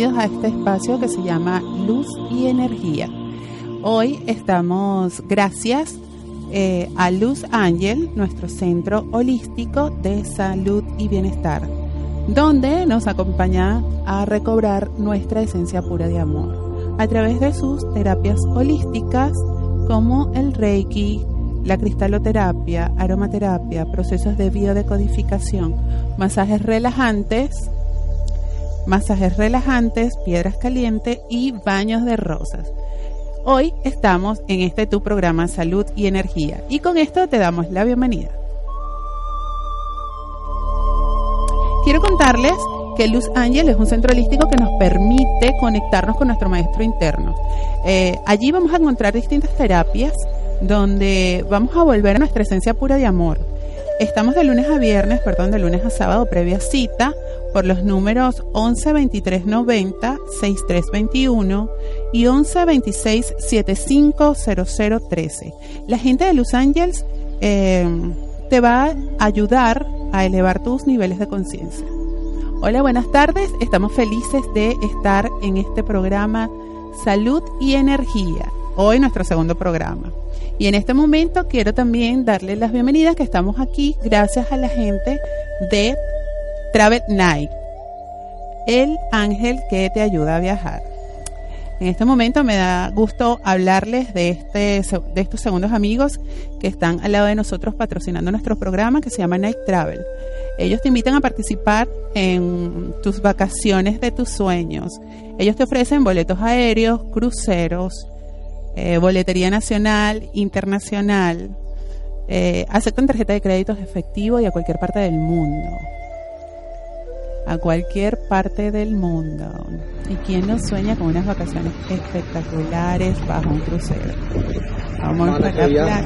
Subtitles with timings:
[0.00, 3.06] Bienvenidos a este espacio que se llama Luz y Energía.
[3.82, 5.94] Hoy estamos gracias
[6.52, 11.68] eh, a Luz Ángel, nuestro centro holístico de salud y bienestar,
[12.28, 18.40] donde nos acompaña a recobrar nuestra esencia pura de amor a través de sus terapias
[18.46, 19.34] holísticas
[19.86, 21.20] como el Reiki,
[21.62, 25.76] la cristaloterapia, aromaterapia, procesos de biodecodificación,
[26.16, 27.50] masajes relajantes,
[28.90, 32.72] masajes relajantes, piedras calientes y baños de rosas.
[33.44, 37.84] Hoy estamos en este tu programa Salud y Energía y con esto te damos la
[37.84, 38.30] bienvenida.
[41.84, 42.54] Quiero contarles
[42.96, 47.36] que Luz Ángel es un centro holístico que nos permite conectarnos con nuestro maestro interno.
[47.86, 50.14] Eh, allí vamos a encontrar distintas terapias
[50.62, 53.49] donde vamos a volver a nuestra esencia pura de amor.
[54.00, 57.14] Estamos de lunes a viernes, perdón, de lunes a sábado, previa cita,
[57.52, 61.70] por los números 11 23 90 63 21
[62.14, 65.54] y 11 26 75 00 13.
[65.86, 67.04] La gente de Los Ángeles
[67.42, 67.86] eh,
[68.48, 71.86] te va a ayudar a elevar tus niveles de conciencia.
[72.62, 73.50] Hola, buenas tardes.
[73.60, 76.48] Estamos felices de estar en este programa
[77.04, 78.50] Salud y Energía.
[78.76, 80.12] Hoy nuestro segundo programa.
[80.58, 84.68] Y en este momento quiero también darle las bienvenidas que estamos aquí gracias a la
[84.68, 85.18] gente
[85.70, 85.96] de
[86.72, 87.50] Travel Night,
[88.66, 90.82] el ángel que te ayuda a viajar.
[91.80, 94.82] En este momento me da gusto hablarles de, este,
[95.14, 96.20] de estos segundos amigos
[96.60, 100.04] que están al lado de nosotros patrocinando nuestro programa que se llama Night Travel.
[100.58, 105.00] Ellos te invitan a participar en tus vacaciones de tus sueños.
[105.38, 108.09] Ellos te ofrecen boletos aéreos, cruceros,
[108.76, 111.56] eh, boletería nacional, internacional.
[112.28, 115.68] Eh, aceptan tarjeta de créditos efectivo y a cualquier parte del mundo.
[117.46, 119.66] A cualquier parte del mundo.
[120.08, 124.14] ¿Y quién no sueña con unas vacaciones espectaculares bajo un crucero?
[125.02, 126.02] Vamos a la playa.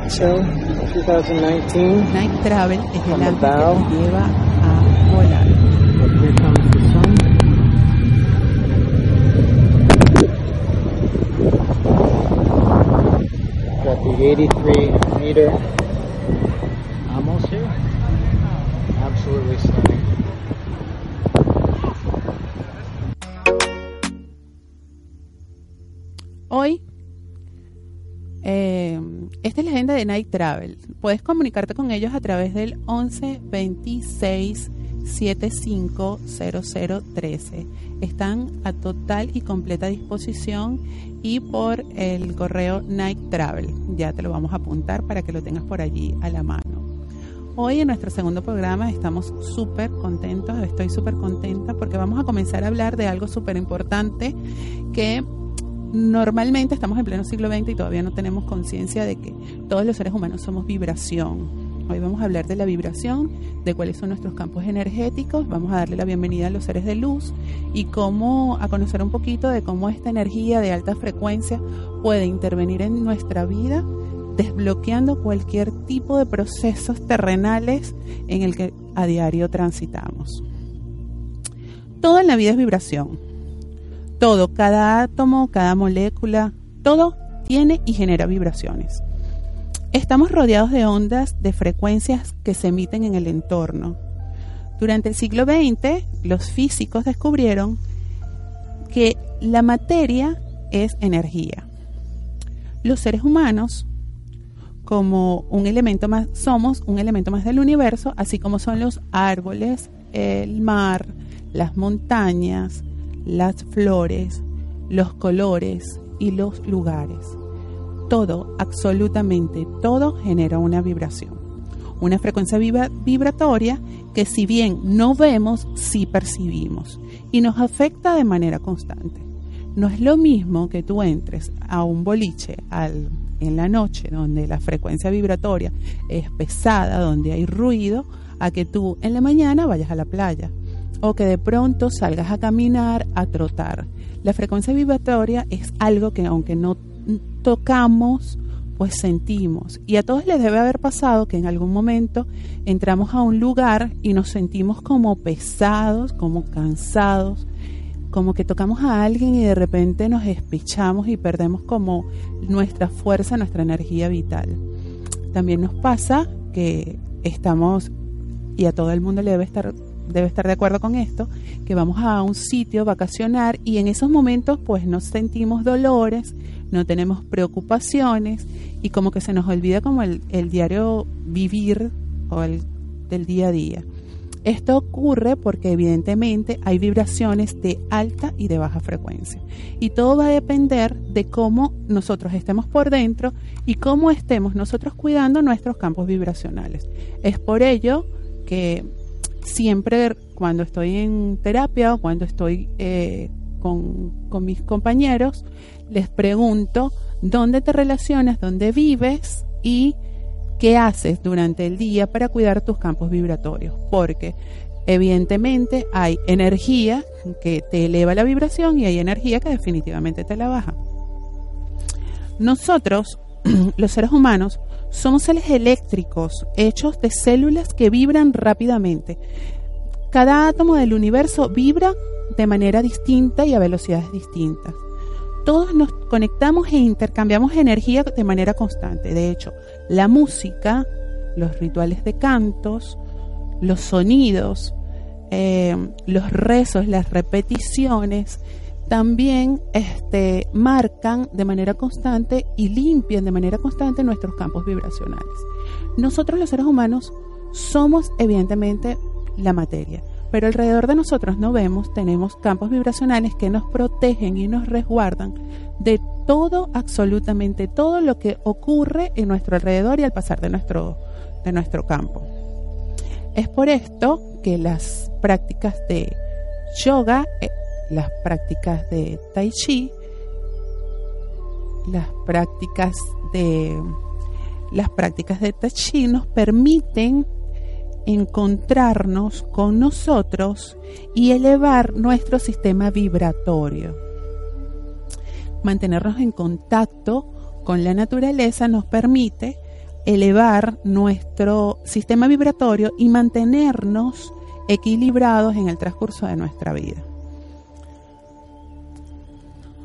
[1.04, 2.12] 2019.
[2.12, 3.46] Night Travel es el que te
[3.94, 4.24] lleva
[4.62, 5.44] a volar.
[6.24, 7.14] Here comes the sun.
[13.84, 15.48] Got the 83 meter
[17.14, 17.64] almost here.
[19.00, 20.00] Absolutely stunning.
[26.48, 26.82] Hoy,
[28.42, 29.00] eh,
[29.44, 30.78] esta es la agenda de Night Travel.
[31.00, 34.72] Puedes comunicarte con ellos a través del 11 26
[35.04, 37.66] 75 00 13.
[38.00, 40.80] Están a total y completa disposición
[41.22, 43.72] y por el correo Night Travel.
[43.96, 46.84] Ya te lo vamos a apuntar para que lo tengas por allí a la mano.
[47.56, 52.64] Hoy en nuestro segundo programa estamos súper contentos, estoy súper contenta porque vamos a comenzar
[52.64, 54.34] a hablar de algo súper importante
[54.92, 55.24] que
[55.92, 59.32] normalmente estamos en pleno siglo XX y todavía no tenemos conciencia de que
[59.68, 61.63] todos los seres humanos somos vibración.
[61.88, 63.30] Hoy vamos a hablar de la vibración,
[63.64, 66.94] de cuáles son nuestros campos energéticos, vamos a darle la bienvenida a los seres de
[66.94, 67.32] luz
[67.72, 71.60] y cómo a conocer un poquito de cómo esta energía de alta frecuencia
[72.02, 73.84] puede intervenir en nuestra vida,
[74.36, 77.94] desbloqueando cualquier tipo de procesos terrenales
[78.28, 80.42] en el que a diario transitamos.
[82.00, 83.34] Todo en la vida es vibración
[84.24, 87.14] todo, cada átomo, cada molécula, todo
[87.46, 89.02] tiene y genera vibraciones.
[89.94, 93.96] Estamos rodeados de ondas de frecuencias que se emiten en el entorno.
[94.80, 97.78] Durante el siglo XX, los físicos descubrieron
[98.92, 100.42] que la materia
[100.72, 101.68] es energía.
[102.82, 103.86] Los seres humanos,
[104.84, 109.90] como un elemento más, somos un elemento más del universo, así como son los árboles,
[110.12, 111.06] el mar,
[111.52, 112.82] las montañas,
[113.24, 114.42] las flores,
[114.88, 117.24] los colores y los lugares.
[118.14, 121.34] Todo, absolutamente todo genera una vibración.
[122.00, 123.80] Una frecuencia vibra vibratoria
[124.14, 127.00] que si bien no vemos, sí percibimos
[127.32, 129.20] y nos afecta de manera constante.
[129.74, 132.58] No es lo mismo que tú entres a un boliche
[133.40, 135.72] en la noche donde la frecuencia vibratoria
[136.08, 138.04] es pesada, donde hay ruido,
[138.38, 140.52] a que tú en la mañana vayas a la playa
[141.00, 143.88] o que de pronto salgas a caminar, a trotar.
[144.22, 146.76] La frecuencia vibratoria es algo que aunque no
[147.44, 148.38] tocamos,
[148.76, 149.80] pues sentimos.
[149.86, 152.26] Y a todos les debe haber pasado que en algún momento
[152.64, 157.46] entramos a un lugar y nos sentimos como pesados, como cansados,
[158.10, 162.06] como que tocamos a alguien y de repente nos espichamos y perdemos como
[162.48, 164.48] nuestra fuerza, nuestra energía vital.
[165.32, 167.92] También nos pasa que estamos,
[168.56, 169.74] y a todo el mundo le debe estar
[170.08, 171.28] debe estar de acuerdo con esto,
[171.64, 176.34] que vamos a un sitio vacacionar y en esos momentos pues no sentimos dolores,
[176.70, 178.46] no tenemos preocupaciones
[178.82, 181.90] y como que se nos olvida como el, el diario vivir
[182.30, 182.62] o el
[183.08, 183.82] del día a día.
[184.44, 189.40] Esto ocurre porque evidentemente hay vibraciones de alta y de baja frecuencia.
[189.80, 193.32] Y todo va a depender de cómo nosotros estemos por dentro
[193.64, 196.86] y cómo estemos nosotros cuidando nuestros campos vibracionales.
[197.22, 198.06] Es por ello
[198.44, 198.84] que
[199.44, 203.30] siempre cuando estoy en terapia o cuando estoy eh,
[203.60, 205.44] con, con mis compañeros,
[205.90, 206.92] les pregunto
[207.22, 209.94] dónde te relacionas, dónde vives y
[210.58, 213.74] qué haces durante el día para cuidar tus campos vibratorios.
[213.90, 214.34] Porque
[214.86, 217.04] evidentemente hay energía
[217.42, 220.74] que te eleva la vibración y hay energía que definitivamente te la baja.
[222.38, 223.18] Nosotros,
[223.76, 224.60] los seres humanos,
[224.94, 229.18] somos seres eléctricos hechos de células que vibran rápidamente.
[230.10, 231.92] Cada átomo del universo vibra
[232.36, 234.72] de manera distinta y a velocidades distintas.
[235.44, 239.12] Todos nos conectamos e intercambiamos energía de manera constante.
[239.12, 239.52] De hecho,
[239.88, 240.86] la música,
[241.36, 242.96] los rituales de cantos,
[243.60, 244.74] los sonidos,
[245.32, 245.76] eh,
[246.06, 248.38] los rezos, las repeticiones,
[248.88, 255.34] también este, marcan de manera constante y limpian de manera constante nuestros campos vibracionales.
[255.96, 257.12] Nosotros los seres humanos
[257.52, 258.98] somos evidentemente
[259.36, 264.48] la materia, pero alrededor de nosotros no vemos, tenemos campos vibracionales que nos protegen y
[264.48, 265.34] nos resguardan
[265.78, 270.98] de todo, absolutamente todo lo que ocurre en nuestro alrededor y al pasar de nuestro,
[271.44, 272.22] de nuestro campo.
[273.34, 276.14] Es por esto que las prácticas de
[276.84, 277.48] yoga eh,
[277.90, 279.90] las prácticas de tai chi,
[281.90, 282.96] las prácticas
[283.32, 283.76] de
[284.72, 287.26] las prácticas de tai chi nos permiten
[288.06, 290.76] encontrarnos con nosotros
[291.14, 293.96] y elevar nuestro sistema vibratorio.
[295.62, 299.56] Mantenernos en contacto con la naturaleza nos permite
[300.04, 304.32] elevar nuestro sistema vibratorio y mantenernos
[304.68, 307.02] equilibrados en el transcurso de nuestra vida.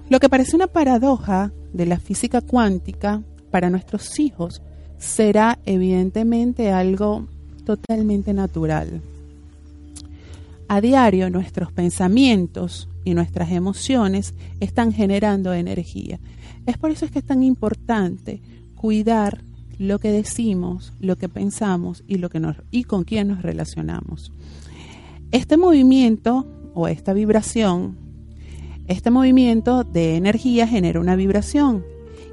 [0.10, 3.22] Lo que parece una paradoja de la física cuántica
[3.52, 4.64] para nuestros hijos
[4.98, 7.28] será evidentemente algo
[7.64, 9.02] totalmente natural.
[10.68, 16.20] A diario nuestros pensamientos y nuestras emociones están generando energía.
[16.66, 18.42] Es por eso es que es tan importante
[18.76, 19.44] cuidar
[19.78, 24.32] lo que decimos, lo que pensamos y, lo que nos, y con quién nos relacionamos.
[25.32, 28.09] Este movimiento o esta vibración
[28.90, 31.86] este movimiento de energía genera una vibración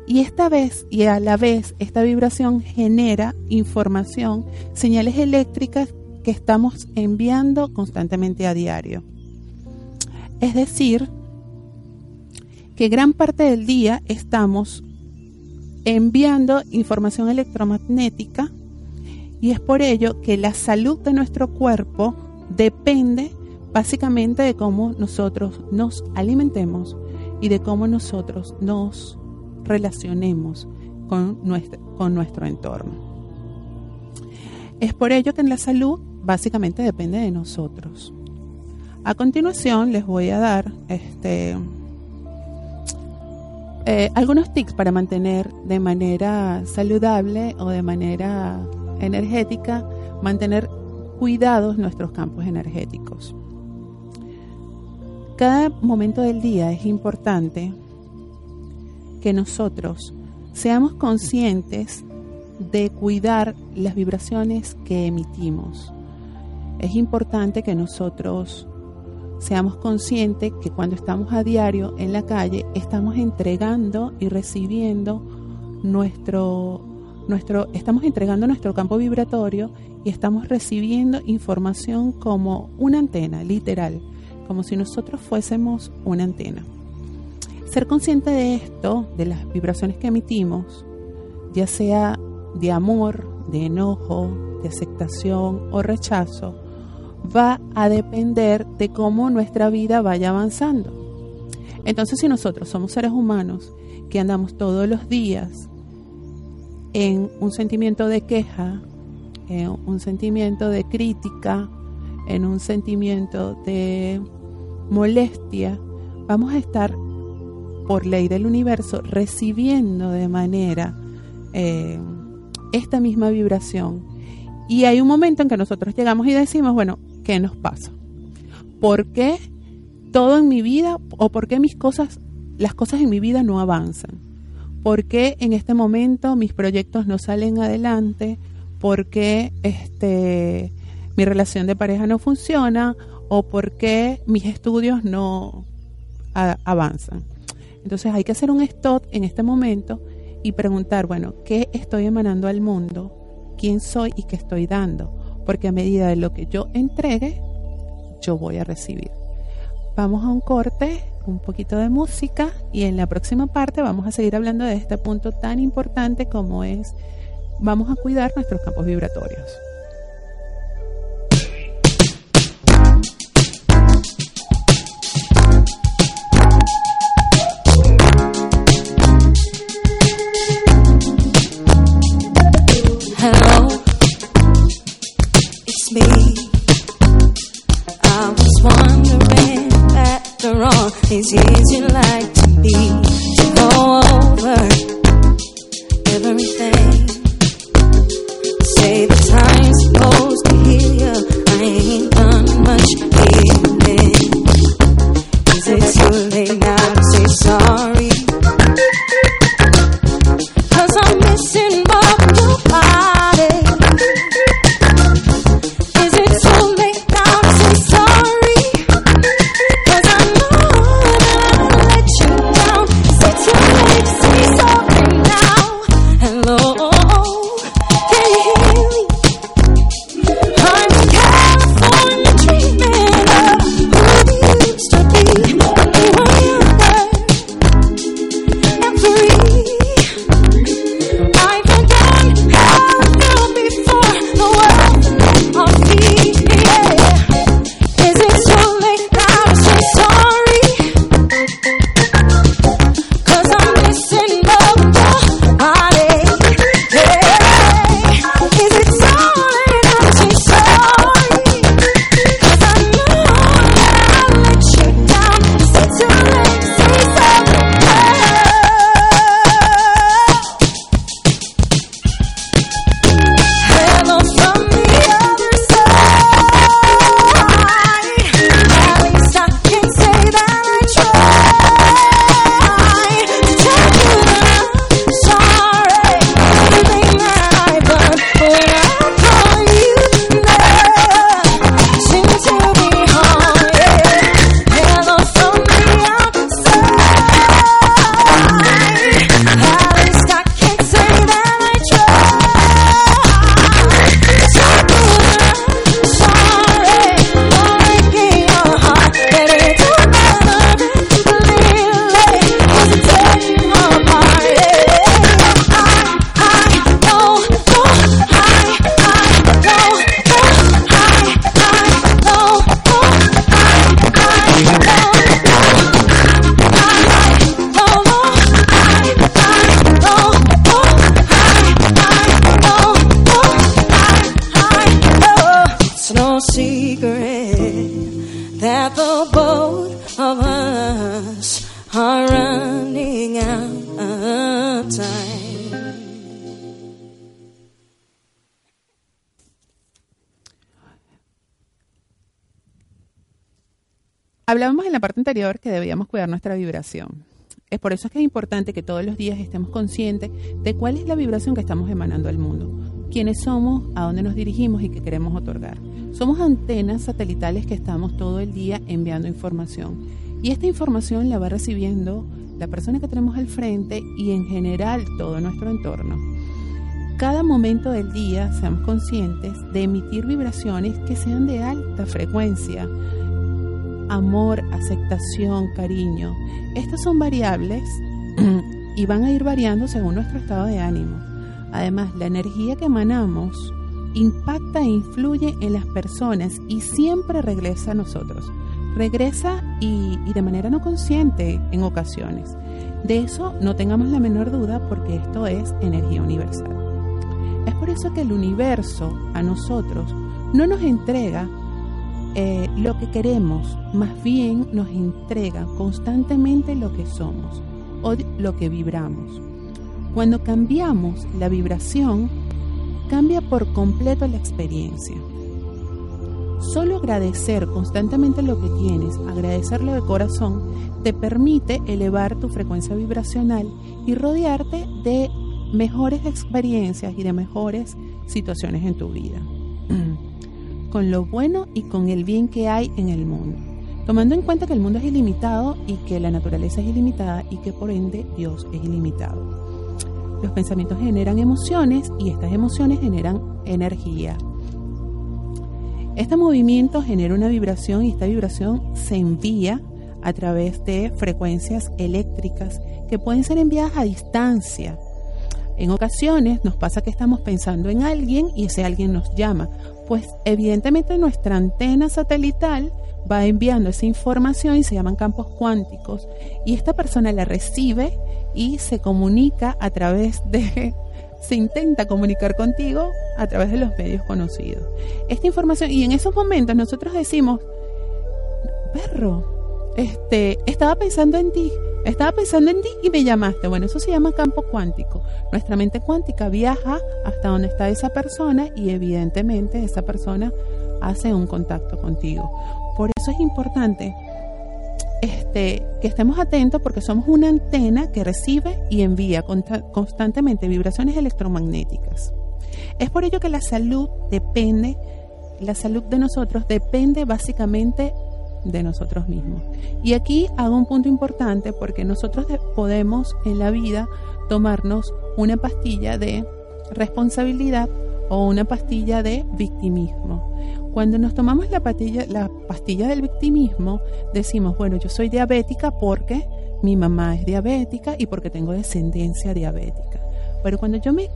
[0.07, 6.89] y esta vez y a la vez esta vibración genera información, señales eléctricas que estamos
[6.95, 9.03] enviando constantemente a diario.
[10.41, 11.09] Es decir,
[12.75, 14.83] que gran parte del día estamos
[15.85, 18.51] enviando información electromagnética
[19.41, 22.15] y es por ello que la salud de nuestro cuerpo
[22.49, 23.31] depende
[23.77, 26.97] básicamente de cómo nosotros nos alimentemos
[27.43, 29.19] y de cómo nosotros nos
[29.65, 30.67] relacionemos
[31.11, 32.95] con nuestro, entorno.
[34.81, 38.15] Es por ello que en la salud básicamente depende de nosotros.
[39.05, 41.55] A continuación les voy a dar este,
[43.85, 48.59] eh, algunos tips para mantener de manera saludable o de manera
[49.01, 49.87] energética,
[50.23, 50.67] mantener
[51.19, 53.35] cuidados nuestros campos energéticos.
[55.37, 57.71] Cada momento del día es importante
[59.21, 60.15] que nosotros
[60.55, 62.07] seamos conscientes
[62.59, 65.93] de cuidar las vibraciones que emitimos.
[66.79, 68.67] Es importante que nosotros
[69.39, 75.21] seamos conscientes que cuando estamos a diario en la calle estamos entregando y recibiendo
[75.83, 76.81] nuestro
[77.29, 79.71] nuestro estamos entregando nuestro campo vibratorio
[80.03, 84.01] y estamos recibiendo información como una antena literal
[84.47, 86.65] como si nosotros fuésemos una antena.
[87.71, 90.85] Ser consciente de esto, de las vibraciones que emitimos,
[91.53, 92.19] ya sea
[92.55, 94.31] de amor, de enojo,
[94.63, 96.55] de aceptación o rechazo,
[97.35, 100.93] va a depender de cómo nuestra vida vaya avanzando.
[101.85, 103.73] Entonces, si nosotros somos seres humanos
[104.11, 105.69] que andamos todos los días
[106.93, 108.81] en un sentimiento de queja,
[109.49, 111.69] en un sentimiento de crítica,
[112.27, 114.21] en un sentimiento de
[114.91, 115.79] molestia,
[116.27, 116.95] vamos a estar
[117.87, 120.95] por ley del universo recibiendo de manera
[121.53, 121.99] eh,
[122.73, 124.05] esta misma vibración.
[124.69, 127.93] Y hay un momento en que nosotros llegamos y decimos, bueno, ¿qué nos pasa?
[128.81, 129.39] ¿Por qué
[130.13, 132.19] todo en mi vida o por qué mis cosas,
[132.59, 134.19] las cosas en mi vida no avanzan?
[134.83, 138.39] ¿Por qué en este momento mis proyectos no salen adelante?
[138.81, 140.73] ¿Por qué este,
[141.17, 142.97] mi relación de pareja no funciona?
[143.29, 145.65] ¿O por qué mis estudios no
[146.35, 147.25] avanzan?
[147.83, 150.01] Entonces hay que hacer un stop en este momento
[150.43, 153.55] y preguntar, bueno, ¿qué estoy emanando al mundo?
[153.59, 155.43] ¿Quién soy y qué estoy dando?
[155.45, 157.41] Porque a medida de lo que yo entregue,
[158.21, 159.11] yo voy a recibir.
[159.97, 164.13] Vamos a un corte, un poquito de música y en la próxima parte vamos a
[164.13, 166.95] seguir hablando de este punto tan importante como es,
[167.61, 169.66] vamos a cuidar nuestros campos vibratorios.
[183.19, 183.69] hello,
[185.67, 186.03] it's me.
[188.05, 190.91] I was wondering after all,
[191.93, 192.49] like to
[193.39, 193.69] to go
[194.21, 194.59] over
[196.15, 197.09] everything.
[198.77, 199.86] Say the times
[354.97, 357.27] la parte anterior que debíamos cuidar nuestra vibración.
[357.69, 360.31] Es por eso es que es importante que todos los días estemos conscientes
[360.63, 364.35] de cuál es la vibración que estamos emanando al mundo, quiénes somos, a dónde nos
[364.35, 365.77] dirigimos y qué queremos otorgar.
[366.13, 370.07] Somos antenas satelitales que estamos todo el día enviando información
[370.43, 372.25] y esta información la va recibiendo
[372.59, 376.17] la persona que tenemos al frente y en general todo nuestro entorno.
[377.19, 382.89] Cada momento del día seamos conscientes de emitir vibraciones que sean de alta frecuencia
[384.09, 386.35] amor, aceptación, cariño.
[386.75, 387.83] Estas son variables
[388.97, 391.17] y van a ir variando según nuestro estado de ánimo.
[391.73, 393.73] Además, la energía que emanamos
[394.15, 398.51] impacta e influye en las personas y siempre regresa a nosotros.
[398.95, 402.57] Regresa y, y de manera no consciente en ocasiones.
[403.05, 406.75] De eso no tengamos la menor duda porque esto es energía universal.
[407.67, 410.15] Es por eso que el universo a nosotros
[410.55, 411.49] no nos entrega
[412.39, 417.63] eh, lo que queremos, más bien nos entrega constantemente lo que somos
[418.03, 419.41] o lo que vibramos.
[420.13, 422.29] Cuando cambiamos la vibración,
[423.09, 425.17] cambia por completo la experiencia.
[426.61, 430.63] Solo agradecer constantemente lo que tienes, agradecerlo de corazón,
[431.05, 433.67] te permite elevar tu frecuencia vibracional
[434.07, 435.31] y rodearte de
[435.73, 439.41] mejores experiencias y de mejores situaciones en tu vida.
[440.87, 443.59] con lo bueno y con el bien que hay en el mundo.
[444.07, 447.57] Tomando en cuenta que el mundo es ilimitado y que la naturaleza es ilimitada y
[447.59, 450.39] que por ende Dios es ilimitado.
[450.43, 454.37] Los pensamientos generan emociones y estas emociones generan energía.
[456.15, 459.81] Este movimiento genera una vibración y esta vibración se envía
[460.23, 464.99] a través de frecuencias eléctricas que pueden ser enviadas a distancia.
[465.77, 469.69] En ocasiones nos pasa que estamos pensando en alguien y ese alguien nos llama,
[470.09, 472.93] pues evidentemente nuestra antena satelital
[473.31, 476.29] va enviando esa información y se llaman campos cuánticos
[476.65, 478.19] y esta persona la recibe
[478.55, 480.95] y se comunica a través de
[481.41, 484.85] se intenta comunicar contigo a través de los medios conocidos.
[485.29, 487.61] Esta información y en esos momentos nosotros decimos,
[488.93, 491.71] "Perro, este, estaba pensando en ti,
[492.11, 495.23] estaba pensando en ti y me llamaste." Bueno, eso se llama campo cuántico.
[495.53, 500.53] Nuestra mente cuántica viaja hasta donde está esa persona y evidentemente esa persona
[501.01, 502.51] hace un contacto contigo.
[502.97, 504.15] Por eso es importante
[505.23, 512.33] este, que estemos atentos porque somos una antena que recibe y envía constantemente vibraciones electromagnéticas.
[512.99, 514.97] Es por ello que la salud depende,
[515.61, 518.13] la salud de nosotros depende básicamente
[518.71, 519.63] de nosotros mismos.
[520.03, 524.09] Y aquí hago un punto importante porque nosotros podemos en la vida
[524.49, 526.45] tomarnos una pastilla de
[526.91, 527.89] responsabilidad
[528.29, 530.53] o una pastilla de victimismo.
[530.93, 532.51] Cuando nos tomamos la pastilla, la
[533.09, 534.01] del victimismo,
[534.33, 536.49] decimos, bueno, yo soy diabética porque
[536.83, 540.21] mi mamá es diabética y porque tengo descendencia diabética.
[540.63, 541.29] Pero cuando yo me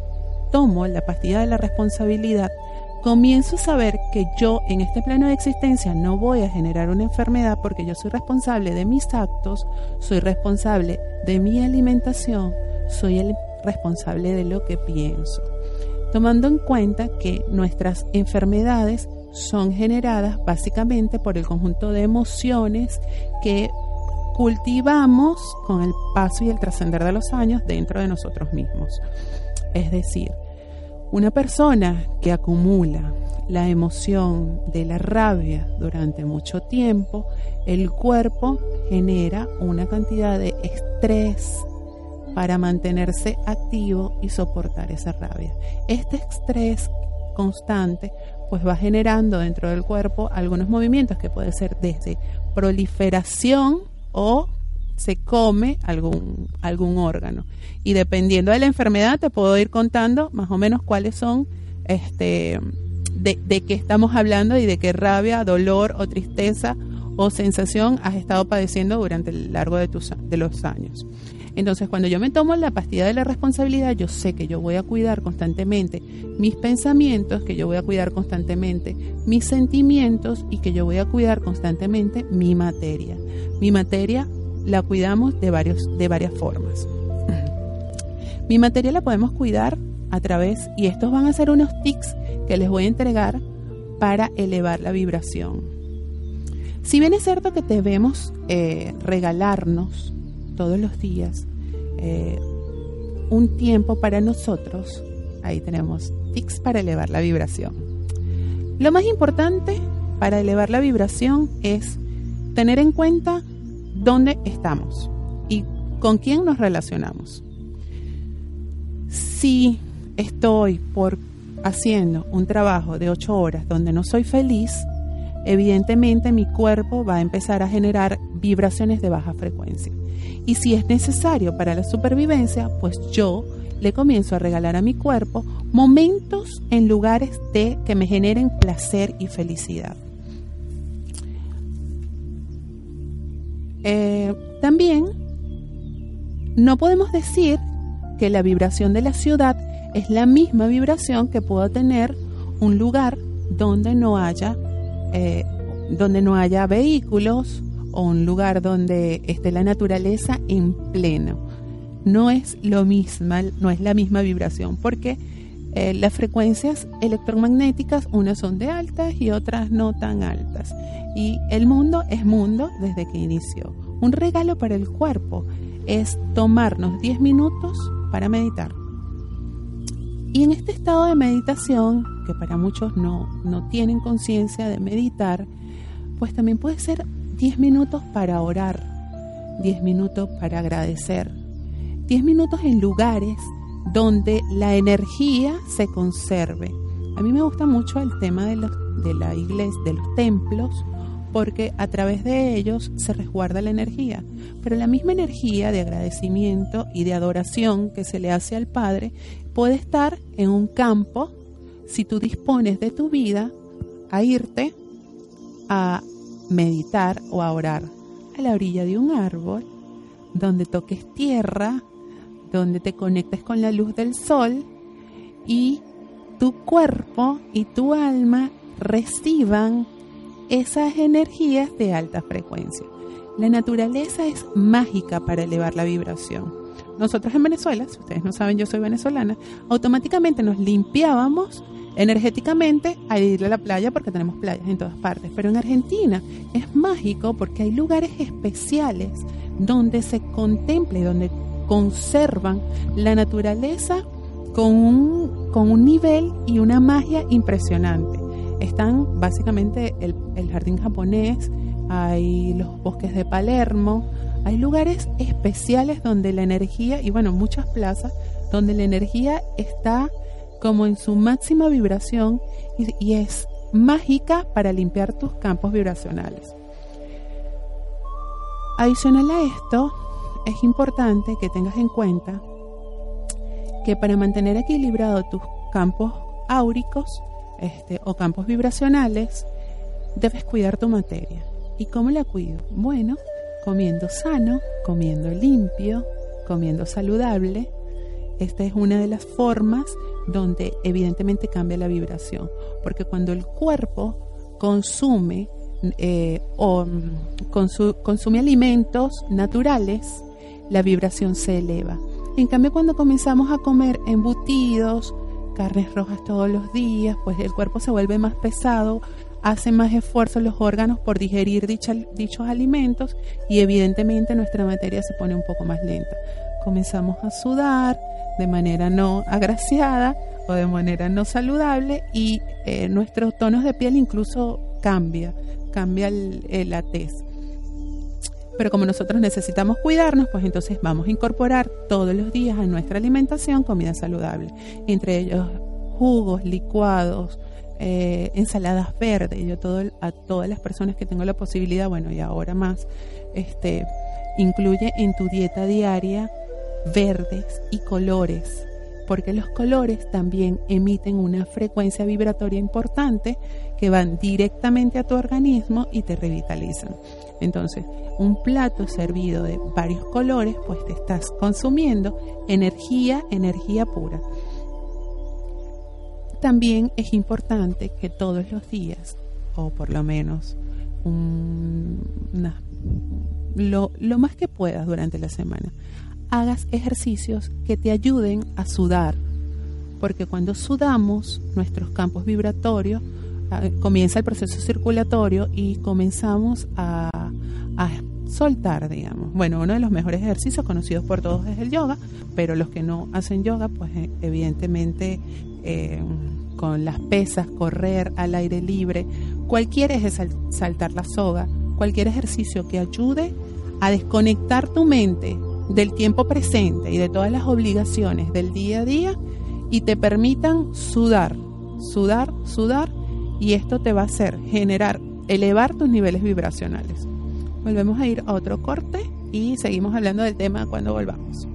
[0.50, 2.50] tomo la pastilla de la responsabilidad,
[3.02, 7.04] comienzo a saber que yo en este plano de existencia no voy a generar una
[7.04, 9.66] enfermedad porque yo soy responsable de mis actos,
[10.00, 12.54] soy responsable de mi alimentación,
[12.88, 13.34] soy el
[13.64, 15.42] responsable de lo que pienso.
[16.12, 23.00] Tomando en cuenta que nuestras enfermedades son generadas básicamente por el conjunto de emociones
[23.42, 23.70] que
[24.34, 29.00] cultivamos con el paso y el trascender de los años dentro de nosotros mismos.
[29.74, 30.32] Es decir,
[31.12, 33.12] una persona que acumula
[33.48, 37.26] la emoción de la rabia durante mucho tiempo,
[37.66, 41.58] el cuerpo genera una cantidad de estrés
[42.34, 45.52] para mantenerse activo y soportar esa rabia.
[45.88, 46.88] Este estrés
[47.34, 48.12] constante
[48.48, 52.18] pues va generando dentro del cuerpo algunos movimientos que puede ser desde
[52.54, 53.80] proliferación
[54.12, 54.46] o
[55.00, 57.44] se come algún, algún órgano.
[57.82, 61.48] Y dependiendo de la enfermedad te puedo ir contando más o menos cuáles son
[61.86, 62.60] este
[63.14, 66.76] de, de qué estamos hablando y de qué rabia, dolor o tristeza
[67.16, 71.06] o sensación has estado padeciendo durante el largo de, tus, de los años.
[71.56, 74.76] Entonces, cuando yo me tomo la pastilla de la responsabilidad, yo sé que yo voy
[74.76, 76.00] a cuidar constantemente
[76.38, 78.94] mis pensamientos, que yo voy a cuidar constantemente
[79.26, 83.16] mis sentimientos y que yo voy a cuidar constantemente mi materia.
[83.60, 84.28] Mi materia
[84.64, 86.86] la cuidamos de, varios, de varias formas.
[88.48, 89.78] Mi materia la podemos cuidar
[90.10, 92.16] a través, y estos van a ser unos tics
[92.48, 93.40] que les voy a entregar
[94.00, 95.60] para elevar la vibración.
[96.82, 100.12] Si bien es cierto que debemos eh, regalarnos
[100.56, 101.46] todos los días
[101.98, 102.40] eh,
[103.30, 105.02] un tiempo para nosotros,
[105.44, 107.74] ahí tenemos tics para elevar la vibración.
[108.80, 109.78] Lo más importante
[110.18, 111.98] para elevar la vibración es
[112.54, 113.42] tener en cuenta
[114.00, 115.10] dónde estamos
[115.48, 115.64] y
[115.98, 117.42] con quién nos relacionamos.
[119.08, 119.78] Si
[120.16, 121.18] estoy por
[121.62, 124.72] haciendo un trabajo de ocho horas donde no soy feliz,
[125.44, 129.92] evidentemente mi cuerpo va a empezar a generar vibraciones de baja frecuencia.
[130.46, 133.44] Y si es necesario para la supervivencia, pues yo
[133.80, 139.14] le comienzo a regalar a mi cuerpo momentos en lugares de que me generen placer
[139.18, 139.96] y felicidad.
[143.84, 145.06] Eh, también
[146.56, 147.58] no podemos decir
[148.18, 149.56] que la vibración de la ciudad
[149.94, 152.16] es la misma vibración que pueda tener
[152.60, 153.16] un lugar
[153.50, 154.56] donde no haya
[155.12, 155.44] eh,
[155.90, 157.62] donde no haya vehículos
[157.92, 161.36] o un lugar donde esté la naturaleza en pleno.
[162.04, 165.18] No es lo mismo, no es la misma vibración, porque
[165.74, 170.74] eh, las frecuencias electromagnéticas, unas son de altas y otras no tan altas.
[171.14, 173.74] Y el mundo es mundo desde que inició.
[174.00, 175.46] Un regalo para el cuerpo
[175.87, 177.78] es tomarnos 10 minutos
[178.11, 178.72] para meditar.
[180.33, 185.46] Y en este estado de meditación, que para muchos no, no tienen conciencia de meditar,
[186.18, 187.04] pues también puede ser
[187.37, 188.83] 10 minutos para orar,
[189.62, 191.33] 10 minutos para agradecer,
[192.06, 193.37] 10 minutos en lugares
[193.92, 196.72] donde la energía se conserve.
[197.16, 198.70] A mí me gusta mucho el tema de, los,
[199.02, 200.84] de la iglesia, de los templos,
[201.32, 204.24] porque a través de ellos se resguarda la energía.
[204.62, 209.12] Pero la misma energía de agradecimiento y de adoración que se le hace al Padre
[209.52, 211.30] puede estar en un campo
[211.86, 213.50] si tú dispones de tu vida
[214.10, 214.74] a irte
[215.68, 216.02] a
[216.48, 217.82] meditar o a orar
[218.36, 219.64] a la orilla de un árbol,
[220.34, 221.82] donde toques tierra,
[222.52, 224.64] donde te conectes con la luz del sol
[225.46, 225.80] y
[226.38, 229.86] tu cuerpo y tu alma reciban
[230.48, 232.86] esas energías de alta frecuencia.
[233.38, 236.52] La naturaleza es mágica para elevar la vibración.
[236.98, 239.36] Nosotros en Venezuela, si ustedes no saben, yo soy venezolana,
[239.68, 241.64] automáticamente nos limpiábamos
[241.96, 245.30] energéticamente a ir a la playa porque tenemos playas en todas partes.
[245.34, 249.10] Pero en Argentina es mágico porque hay lugares especiales
[249.58, 251.30] donde se contempla y donde
[251.70, 252.61] conservan
[252.96, 254.02] la naturaleza
[254.56, 258.18] con un, con un nivel y una magia impresionante.
[258.59, 261.48] Están básicamente el, el jardín japonés,
[261.88, 264.11] hay los bosques de Palermo,
[264.44, 268.12] hay lugares especiales donde la energía, y bueno, muchas plazas,
[268.50, 270.11] donde la energía está
[270.61, 272.42] como en su máxima vibración
[272.80, 276.52] y, y es mágica para limpiar tus campos vibracionales.
[278.76, 279.92] Adicional a esto,
[280.46, 282.40] es importante que tengas en cuenta
[283.85, 286.12] que para mantener equilibrado tus campos
[286.48, 287.22] áuricos
[287.61, 289.46] este, o campos vibracionales,
[290.16, 291.42] debes cuidar tu materia.
[291.79, 292.59] ¿Y cómo la cuido?
[292.70, 293.16] Bueno,
[293.64, 296.05] comiendo sano, comiendo limpio,
[296.46, 297.70] comiendo saludable.
[298.38, 299.85] Esta es una de las formas
[300.26, 302.50] donde evidentemente cambia la vibración,
[302.83, 305.48] porque cuando el cuerpo consume
[305.98, 307.50] eh, o mm,
[308.03, 310.22] consume alimentos naturales,
[310.70, 311.98] la vibración se eleva.
[312.37, 315.14] En cambio, cuando comenzamos a comer embutidos,
[315.54, 319.02] carnes rojas todos los días, pues el cuerpo se vuelve más pesado,
[319.42, 323.16] hace más esfuerzo los órganos por digerir dichos alimentos
[323.48, 326.16] y evidentemente nuestra materia se pone un poco más lenta.
[326.64, 327.98] Comenzamos a sudar
[328.38, 330.16] de manera no agraciada
[330.48, 335.33] o de manera no saludable y eh, nuestros tonos de piel incluso cambia,
[335.72, 337.12] cambia el, la tez.
[338.58, 342.98] Pero como nosotros necesitamos cuidarnos, pues entonces vamos a incorporar todos los días a nuestra
[342.98, 344.48] alimentación comida saludable,
[344.86, 345.46] entre ellos
[345.98, 347.38] jugos, licuados,
[347.78, 349.42] eh, ensaladas verdes.
[349.46, 352.86] Yo todo, a todas las personas que tengo la posibilidad, bueno, y ahora más,
[353.34, 353.86] este,
[354.36, 356.30] incluye en tu dieta diaria
[356.94, 358.66] verdes y colores,
[359.06, 363.38] porque los colores también emiten una frecuencia vibratoria importante
[363.78, 366.94] que van directamente a tu organismo y te revitalizan.
[367.40, 367.85] Entonces,
[368.18, 374.20] un plato servido de varios colores, pues te estás consumiendo energía, energía pura.
[376.40, 379.16] También es importante que todos los días,
[379.57, 380.57] o por lo menos
[383.55, 385.72] lo, lo más que puedas durante la semana,
[386.31, 389.14] hagas ejercicios que te ayuden a sudar,
[389.98, 393.03] porque cuando sudamos, nuestros campos vibratorios
[393.80, 397.10] comienza el proceso circulatorio y comenzamos a,
[398.28, 399.32] soltar, digamos.
[399.32, 401.98] Bueno, uno de los mejores ejercicios conocidos por todos es el yoga,
[402.36, 405.18] pero los que no hacen yoga, pues eh, evidentemente
[405.64, 406.00] eh,
[406.54, 409.04] con las pesas, correr al aire libre,
[409.48, 413.34] cualquier es saltar la soga, cualquier ejercicio que ayude
[413.80, 415.36] a desconectar tu mente
[415.70, 419.14] del tiempo presente y de todas las obligaciones del día a día
[419.70, 421.36] y te permitan sudar,
[421.80, 422.92] sudar, sudar
[423.40, 427.07] y esto te va a hacer generar, elevar tus niveles vibracionales.
[427.64, 429.00] Volvemos a ir a otro corte
[429.33, 431.48] y seguimos hablando del tema cuando volvamos.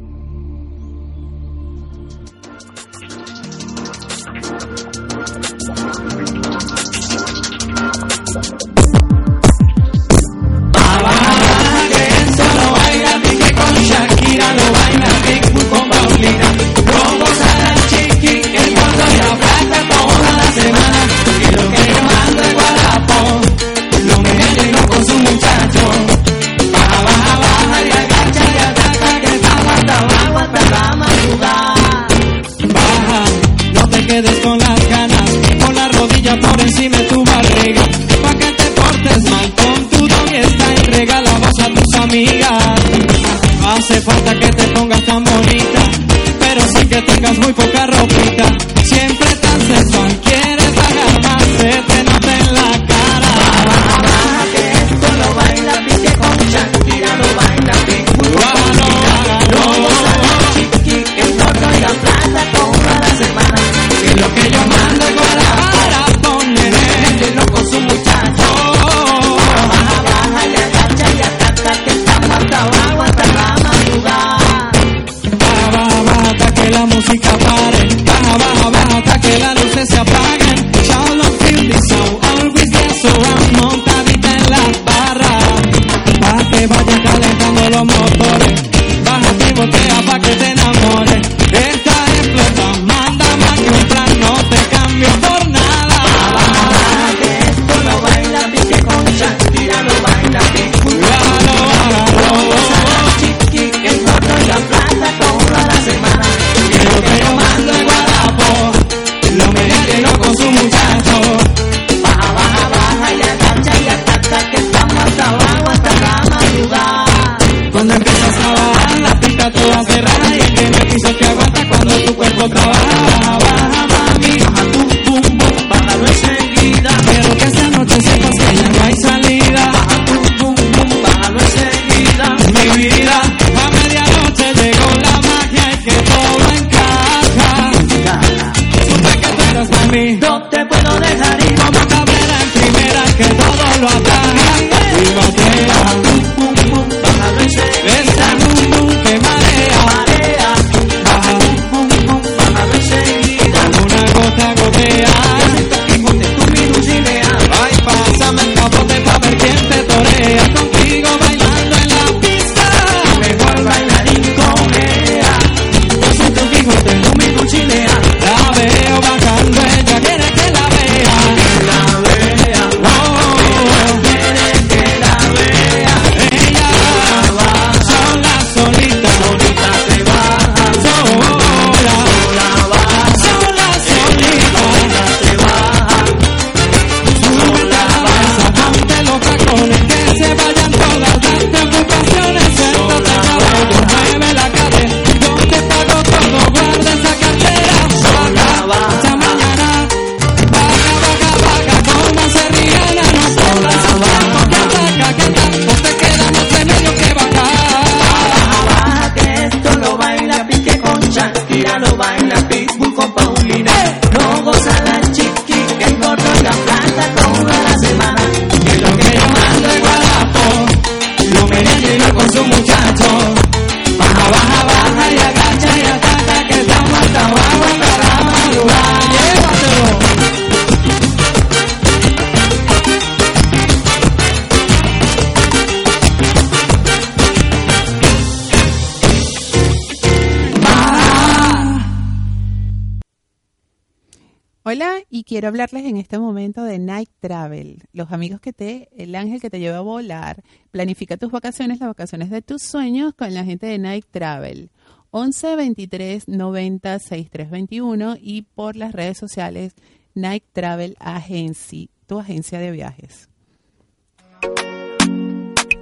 [245.45, 249.51] Quiero hablarles en este momento de Night Travel, los amigos que te, el ángel que
[249.51, 250.41] te lleva a volar.
[250.71, 254.71] Planifica tus vacaciones, las vacaciones de tus sueños con la gente de Night Travel.
[255.11, 259.73] 11 23 90 63 21 y por las redes sociales
[260.15, 263.29] Night Travel Agency, tu agencia de viajes.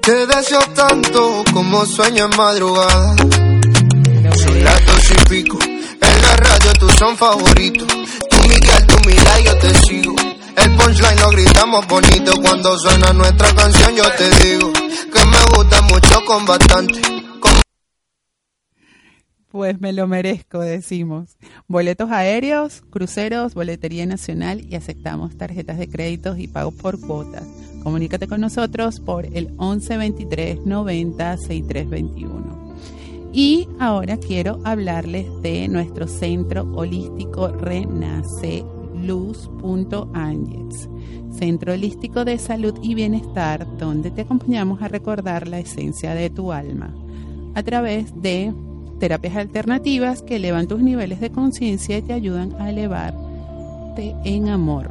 [0.02, 3.16] Te deseo tanto como sueño en madrugada.
[3.16, 5.58] Son las dos y pico.
[5.64, 8.04] En la radio tus son favoritos
[9.06, 10.16] mirar yo te sigo.
[10.56, 13.96] El punchline lo gritamos bonito cuando suena nuestra canción.
[13.96, 17.02] Yo te digo que me gusta mucho con bastante.
[17.40, 17.52] Con...
[19.50, 21.38] Pues me lo merezco, decimos.
[21.68, 27.44] Boletos aéreos, cruceros, boletería nacional y aceptamos tarjetas de créditos y pagos por cuotas.
[27.84, 32.64] Comunícate con nosotros por el 1123 90 6321.
[33.34, 38.64] Y ahora quiero hablarles de nuestro centro holístico Renace
[39.04, 40.90] luz.angels,
[41.32, 46.52] Centro Holístico de Salud y Bienestar, donde te acompañamos a recordar la esencia de tu
[46.52, 46.94] alma
[47.56, 48.54] a través de
[49.00, 54.90] terapias alternativas que elevan tus niveles de conciencia y te ayudan a elevarte en amor.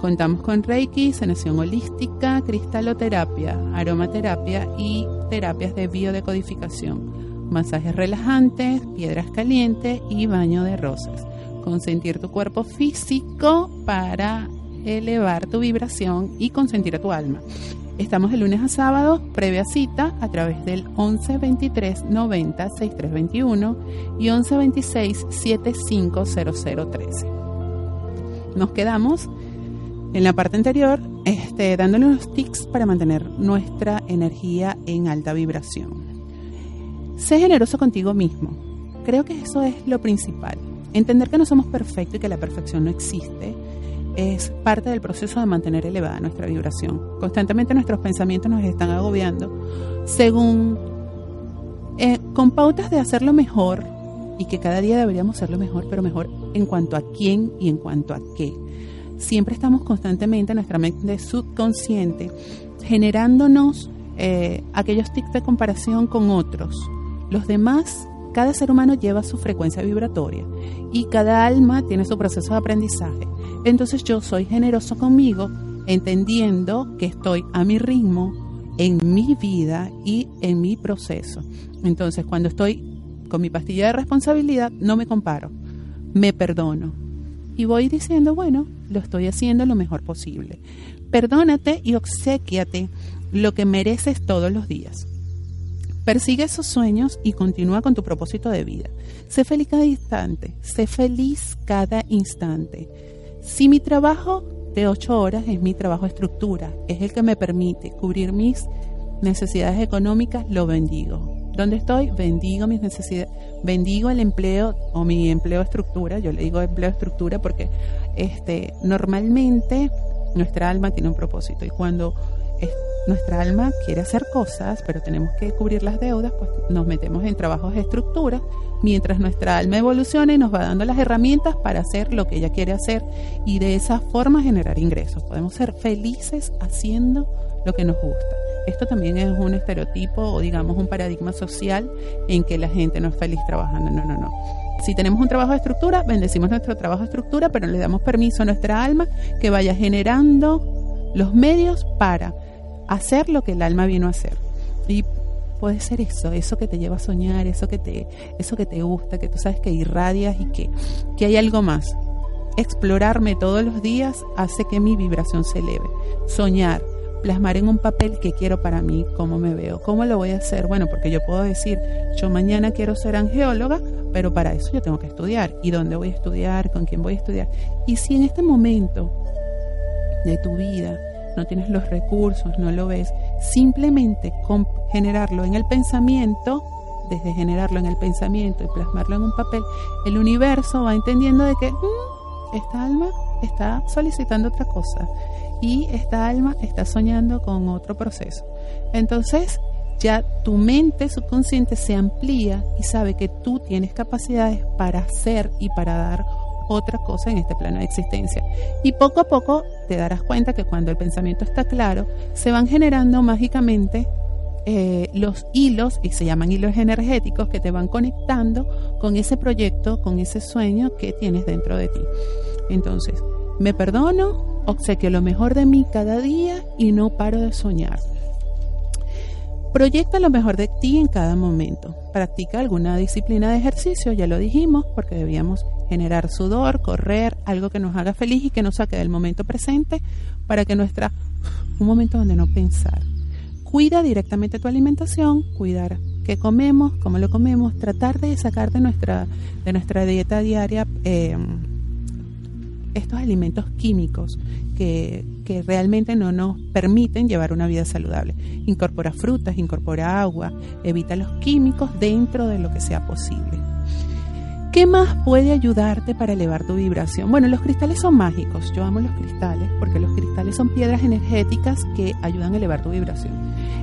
[0.00, 10.00] Contamos con Reiki, sanación holística, cristaloterapia, aromaterapia y terapias de biodecodificación masajes relajantes, piedras calientes
[10.08, 11.26] y baño de rosas
[11.60, 14.48] consentir tu cuerpo físico para
[14.84, 17.40] elevar tu vibración y consentir a tu alma.
[17.98, 23.76] Estamos de lunes a sábado, previa cita a través del 11 23 90 6321
[24.18, 27.26] y 11 26 75 0013.
[28.56, 29.28] Nos quedamos
[30.14, 36.10] en la parte anterior este, dándole unos tics para mantener nuestra energía en alta vibración.
[37.18, 38.56] Sé generoso contigo mismo.
[39.04, 40.69] Creo que eso es lo principal.
[40.92, 43.54] Entender que no somos perfectos y que la perfección no existe
[44.16, 47.00] es parte del proceso de mantener elevada nuestra vibración.
[47.20, 50.78] Constantemente nuestros pensamientos nos están agobiando según
[51.98, 53.84] eh, con pautas de hacerlo mejor
[54.38, 57.76] y que cada día deberíamos hacerlo mejor, pero mejor en cuanto a quién y en
[57.76, 58.52] cuanto a qué.
[59.18, 62.30] Siempre estamos constantemente en nuestra mente subconsciente
[62.82, 66.74] generándonos eh, aquellos tics de comparación con otros.
[67.30, 70.44] Los demás cada ser humano lleva su frecuencia vibratoria
[70.92, 73.26] y cada alma tiene su proceso de aprendizaje.
[73.64, 75.50] Entonces yo soy generoso conmigo,
[75.86, 81.42] entendiendo que estoy a mi ritmo, en mi vida y en mi proceso.
[81.84, 82.82] Entonces cuando estoy
[83.28, 85.50] con mi pastilla de responsabilidad, no me comparo,
[86.14, 86.92] me perdono.
[87.56, 90.60] Y voy diciendo, bueno, lo estoy haciendo lo mejor posible.
[91.10, 92.88] Perdónate y obsequiate
[93.32, 95.06] lo que mereces todos los días.
[96.04, 98.88] Persigue esos sueños y continúa con tu propósito de vida.
[99.28, 102.88] Sé feliz cada instante, sé feliz cada instante.
[103.42, 104.42] Si mi trabajo
[104.74, 108.66] de ocho horas es mi trabajo estructura, es el que me permite cubrir mis
[109.22, 111.36] necesidades económicas, lo bendigo.
[111.54, 112.10] ¿Dónde estoy?
[112.10, 113.28] Bendigo mis necesidades,
[113.62, 117.68] bendigo el empleo o mi empleo estructura, yo le digo empleo estructura porque
[118.16, 119.90] este, normalmente
[120.34, 122.14] nuestra alma tiene un propósito y cuando
[123.10, 127.34] nuestra alma quiere hacer cosas, pero tenemos que cubrir las deudas, pues nos metemos en
[127.34, 128.40] trabajos de estructura,
[128.82, 132.50] mientras nuestra alma evoluciona y nos va dando las herramientas para hacer lo que ella
[132.50, 133.02] quiere hacer
[133.44, 135.24] y de esa forma generar ingresos.
[135.24, 137.26] Podemos ser felices haciendo
[137.66, 138.36] lo que nos gusta.
[138.68, 141.90] Esto también es un estereotipo o digamos un paradigma social
[142.28, 143.90] en que la gente no es feliz trabajando.
[143.90, 144.30] No, no, no.
[144.86, 148.42] Si tenemos un trabajo de estructura, bendecimos nuestro trabajo de estructura, pero le damos permiso
[148.42, 149.08] a nuestra alma
[149.40, 152.32] que vaya generando los medios para
[152.90, 154.34] hacer lo que el alma vino a hacer.
[154.88, 155.04] Y
[155.60, 158.06] puede ser eso, eso que te lleva a soñar, eso que te,
[158.38, 160.68] eso que te gusta, que tú sabes que irradias y que,
[161.16, 161.96] que hay algo más.
[162.56, 165.88] Explorarme todos los días hace que mi vibración se eleve.
[166.26, 166.82] Soñar,
[167.22, 170.38] plasmar en un papel que quiero para mí, cómo me veo, cómo lo voy a
[170.38, 170.66] hacer.
[170.66, 171.78] Bueno, porque yo puedo decir,
[172.20, 173.80] yo mañana quiero ser angeóloga,
[174.12, 175.54] pero para eso yo tengo que estudiar.
[175.62, 176.72] ¿Y dónde voy a estudiar?
[176.72, 177.48] ¿Con quién voy a estudiar?
[177.86, 179.12] Y si en este momento
[180.24, 180.98] de tu vida
[181.40, 186.62] no tienes los recursos, no lo ves, simplemente con generarlo en el pensamiento,
[187.08, 189.62] desde generarlo en el pensamiento y plasmarlo en un papel,
[190.04, 193.08] el universo va entendiendo de que mm, esta alma
[193.42, 195.08] está solicitando otra cosa
[195.62, 198.44] y esta alma está soñando con otro proceso.
[198.92, 199.58] Entonces,
[199.98, 205.68] ya tu mente subconsciente se amplía y sabe que tú tienes capacidades para hacer y
[205.70, 206.26] para dar
[206.70, 208.42] otra cosa en este plano de existencia.
[208.84, 212.68] Y poco a poco te darás cuenta que cuando el pensamiento está claro, se van
[212.68, 214.06] generando mágicamente
[214.66, 220.00] eh, los hilos, y se llaman hilos energéticos, que te van conectando con ese proyecto,
[220.02, 222.00] con ese sueño que tienes dentro de ti.
[222.68, 223.22] Entonces,
[223.58, 227.98] me perdono, obsequio lo mejor de mí cada día y no paro de soñar.
[229.72, 231.94] Proyecta lo mejor de ti en cada momento.
[232.12, 237.78] Practica alguna disciplina de ejercicio, ya lo dijimos, porque debíamos generar sudor, correr, algo que
[237.78, 240.02] nos haga feliz y que nos saque del momento presente
[240.46, 241.12] para que nuestra
[241.78, 243.02] un momento donde no pensar.
[243.64, 249.26] Cuida directamente tu alimentación, cuidar qué comemos, cómo lo comemos, tratar de sacar de nuestra,
[249.64, 251.36] de nuestra dieta diaria eh,
[252.94, 254.38] estos alimentos químicos
[254.76, 258.36] que, que realmente no nos permiten llevar una vida saludable.
[258.66, 260.52] Incorpora frutas, incorpora agua,
[260.84, 263.58] evita los químicos dentro de lo que sea posible.
[264.70, 267.32] ¿Qué más puede ayudarte para elevar tu vibración?
[267.32, 268.72] Bueno, los cristales son mágicos.
[268.76, 272.90] Yo amo los cristales porque los cristales son piedras energéticas que ayudan a elevar tu
[272.90, 273.32] vibración.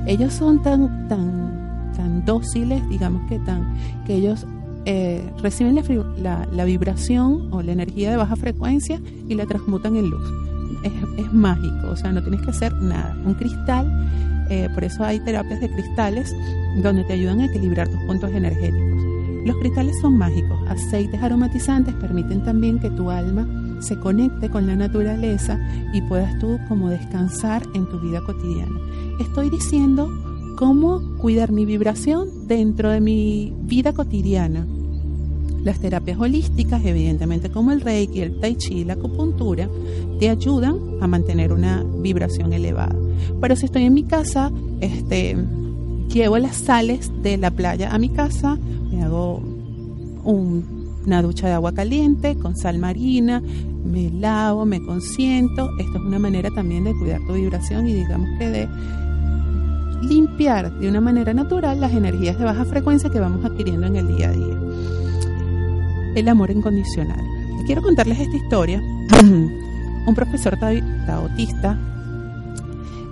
[0.06, 4.46] Ellos son tan, tan, tan dóciles, digamos que tan, que ellos
[4.86, 10.47] eh, reciben la, vibración o la energía de baja frecuencia y la transmutan en luz.
[10.82, 13.16] Es, mágico, o sea, no tienes que hacer nada.
[13.24, 13.86] Un cristal,
[14.48, 16.34] eh, por eso hay terapias de cristales
[16.82, 19.02] donde te ayudan a equilibrar tus puntos energéticos.
[19.44, 23.46] Los cristales son mágicos, aceites aromatizantes permiten también que tu alma
[23.80, 25.58] se conecte con la naturaleza
[25.92, 28.74] y puedas tú como descansar en tu vida cotidiana.
[29.20, 30.08] Estoy diciendo
[30.56, 34.66] cómo cuidar mi vibración dentro de mi vida cotidiana
[35.68, 39.68] Las terapias holísticas, evidentemente como el reiki, el tai chi, la acupuntura,
[40.18, 42.96] te ayudan a mantener una vibración elevada.
[43.38, 44.50] Pero si estoy en mi casa,
[44.80, 45.36] este,
[46.10, 48.56] llevo las sales de la playa a mi casa,
[48.90, 49.42] me hago
[50.24, 50.64] un-
[51.04, 53.42] una ducha de agua caliente con sal marina,
[53.84, 55.68] me lavo, me consiento.
[55.78, 58.68] Esto es una manera también de cuidar tu vibración y digamos que de
[60.00, 64.16] limpiar de una manera natural las energías de baja frecuencia que vamos adquiriendo en el
[64.16, 64.56] día a día.
[66.14, 67.24] El amor incondicional.
[67.66, 68.80] Quiero contarles esta historia.
[69.22, 71.78] un profesor ta- taotista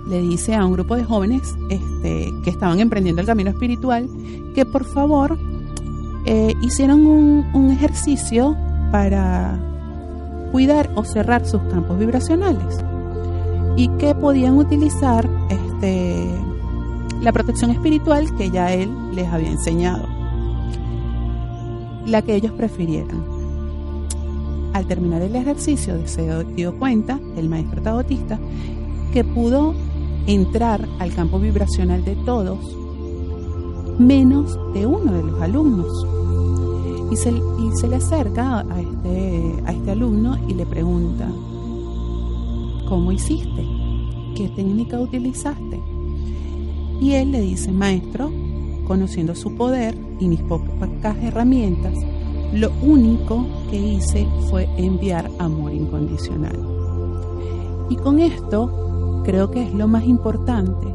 [0.09, 4.07] le dice a un grupo de jóvenes este, que estaban emprendiendo el camino espiritual
[4.55, 5.37] que por favor
[6.25, 8.55] eh, hicieran un, un ejercicio
[8.91, 9.59] para
[10.51, 12.79] cuidar o cerrar sus campos vibracionales
[13.75, 16.25] y que podían utilizar este,
[17.21, 20.07] la protección espiritual que ya él les había enseñado,
[22.07, 23.23] la que ellos prefirieran.
[24.73, 28.39] Al terminar el ejercicio se dio cuenta el maestro taotista
[29.13, 29.73] que pudo
[30.25, 32.59] entrar al campo vibracional de todos
[33.97, 36.05] menos de uno de los alumnos.
[37.11, 37.31] Y se,
[37.87, 41.27] le acerca este, a este alumno y le pregunta,
[42.87, 43.65] ¿cómo hiciste?
[44.35, 45.79] ¿Qué técnica utilizaste?
[47.01, 48.31] Y él le dice, maestro,
[48.85, 51.93] conociendo su poder y mis pocas herramientas,
[52.53, 56.57] lo único que hice fue enviar amor incondicional.
[57.89, 60.87] Y con esto creo que es lo más importante,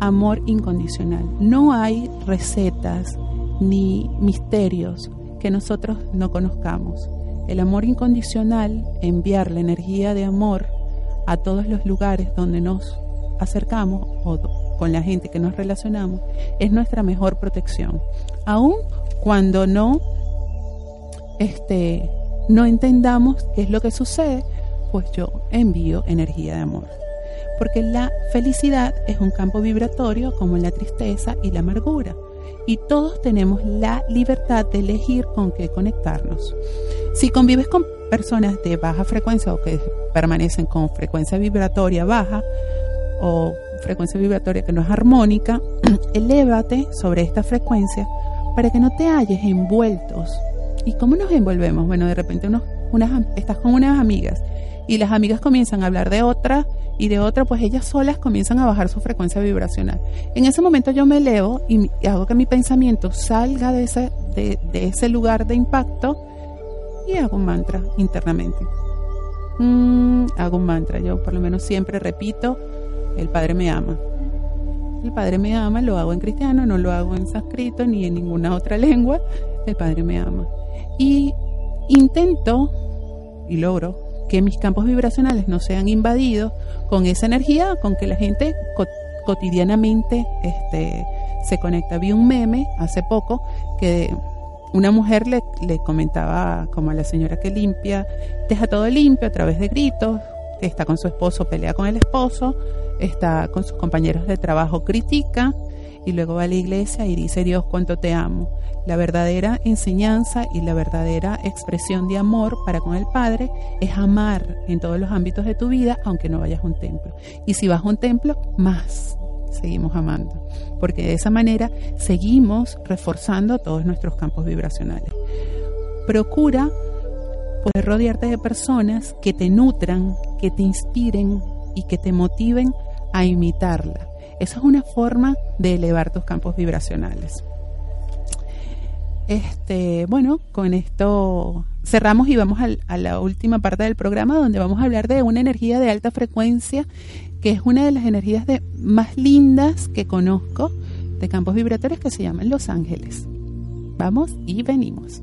[0.00, 1.24] amor incondicional.
[1.40, 3.18] No hay recetas
[3.60, 5.10] ni misterios
[5.40, 7.08] que nosotros no conozcamos.
[7.48, 10.66] El amor incondicional, enviar la energía de amor
[11.26, 12.98] a todos los lugares donde nos
[13.40, 14.38] acercamos o
[14.82, 16.20] con la gente que nos relacionamos,
[16.58, 18.02] es nuestra mejor protección.
[18.46, 18.74] Aun
[19.22, 20.00] cuando no,
[21.38, 22.10] este,
[22.48, 24.44] no entendamos qué es lo que sucede,
[24.90, 26.88] pues yo envío energía de amor.
[27.60, 32.16] Porque la felicidad es un campo vibratorio como la tristeza y la amargura.
[32.66, 36.56] Y todos tenemos la libertad de elegir con qué conectarnos.
[37.14, 39.78] Si convives con personas de baja frecuencia o que
[40.12, 42.42] permanecen con frecuencia vibratoria baja
[43.20, 45.60] o frecuencia vibratoria que no es armónica,
[46.14, 48.06] elévate sobre esta frecuencia
[48.56, 50.30] para que no te halles envueltos.
[50.84, 51.86] ¿Y cómo nos envolvemos?
[51.86, 52.62] Bueno, de repente unos,
[52.92, 54.42] unas, estás con unas amigas
[54.88, 56.66] y las amigas comienzan a hablar de otra
[56.98, 60.00] y de otra, pues ellas solas comienzan a bajar su frecuencia vibracional.
[60.34, 64.58] En ese momento yo me elevo y, hago que mi pensamiento salga de ese, de,
[64.72, 66.16] de ese lugar de impacto
[67.06, 68.64] y hago un mantra internamente.
[69.58, 72.58] Mm, hago un mantra, yo por lo menos siempre repito,
[73.16, 73.98] el Padre me ama.
[75.04, 78.14] El Padre me ama, lo hago en cristiano, no lo hago en sánscrito ni en
[78.14, 79.20] ninguna otra lengua.
[79.66, 80.46] El Padre me ama.
[80.98, 81.34] Y
[81.88, 82.70] intento
[83.48, 83.96] y logro
[84.28, 86.52] que mis campos vibracionales no sean invadidos
[86.88, 88.86] con esa energía con que la gente co-
[89.26, 91.04] cotidianamente este,
[91.48, 91.98] se conecta.
[91.98, 93.42] Vi un meme hace poco
[93.78, 94.14] que
[94.72, 98.06] una mujer le, le comentaba como a la señora que limpia,
[98.48, 100.18] deja todo limpio a través de gritos,
[100.60, 102.54] que está con su esposo, pelea con el esposo,
[103.02, 105.54] está con sus compañeros de trabajo, critica
[106.04, 108.58] y luego va a la iglesia y dice Dios cuánto te amo.
[108.86, 113.50] La verdadera enseñanza y la verdadera expresión de amor para con el Padre
[113.80, 117.14] es amar en todos los ámbitos de tu vida, aunque no vayas a un templo.
[117.46, 119.16] Y si vas a un templo, más
[119.52, 120.48] seguimos amando,
[120.80, 125.12] porque de esa manera seguimos reforzando todos nuestros campos vibracionales.
[126.06, 126.68] Procura
[127.62, 131.40] poder rodearte de personas que te nutran, que te inspiren
[131.76, 132.74] y que te motiven
[133.12, 134.06] a imitarla.
[134.40, 137.44] Esa es una forma de elevar tus campos vibracionales.
[139.28, 144.58] Este, bueno, con esto cerramos y vamos al- a la última parte del programa donde
[144.58, 146.86] vamos a hablar de una energía de alta frecuencia
[147.40, 150.70] que es una de las energías de, más lindas que conozco
[151.18, 153.26] de campos vibratorios que se llaman Los Ángeles.
[153.98, 155.22] Vamos y venimos.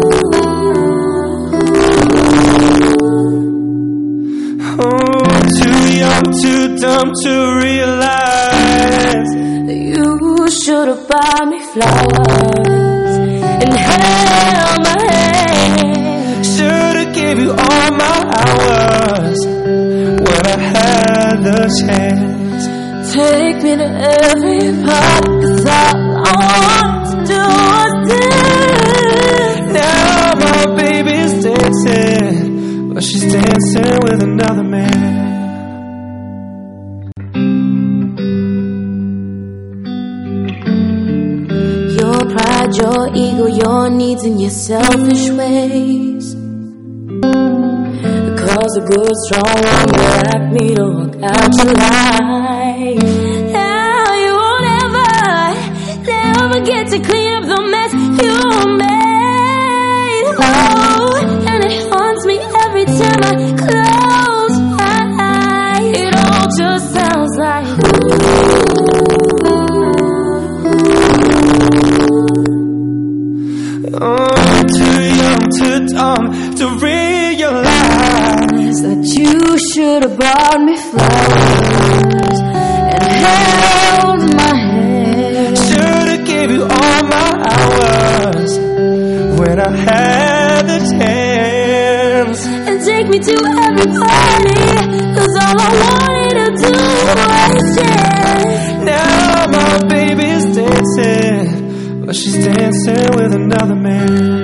[7.01, 9.29] Dumb to realize
[9.67, 13.13] that You should have bought me flowers
[13.63, 16.45] and held my hand.
[16.45, 19.39] Should've gave you all my hours
[20.25, 22.63] when I had the chance.
[23.13, 23.89] Take me to
[24.21, 27.43] every part, cause all I want to do
[27.81, 29.69] is dance.
[29.73, 35.00] Now my baby's dancing, but she's dancing with another man.
[43.15, 46.35] Ego, your needs, and your selfish ways.
[48.41, 53.03] Cause a good, strong woman like me to walk out your life.
[53.53, 55.11] Now you won't ever,
[56.05, 58.37] never get to clean up the mess you
[58.77, 60.25] made.
[60.39, 63.33] Oh, and it haunts me every time I
[63.65, 65.97] close my eyes.
[65.97, 67.90] It all just sounds like.
[75.87, 77.71] Dumb to realize
[78.81, 82.39] that you should have bought me flowers
[82.97, 85.57] and held my hand.
[85.57, 88.51] Should've gave you all my hours
[89.39, 92.45] when I had the chance.
[92.45, 94.61] And take me to every party,
[95.15, 96.73] cause all I wanted to do
[97.19, 98.85] was dance.
[98.85, 104.40] Now my baby's dancing, but she's dancing with another man.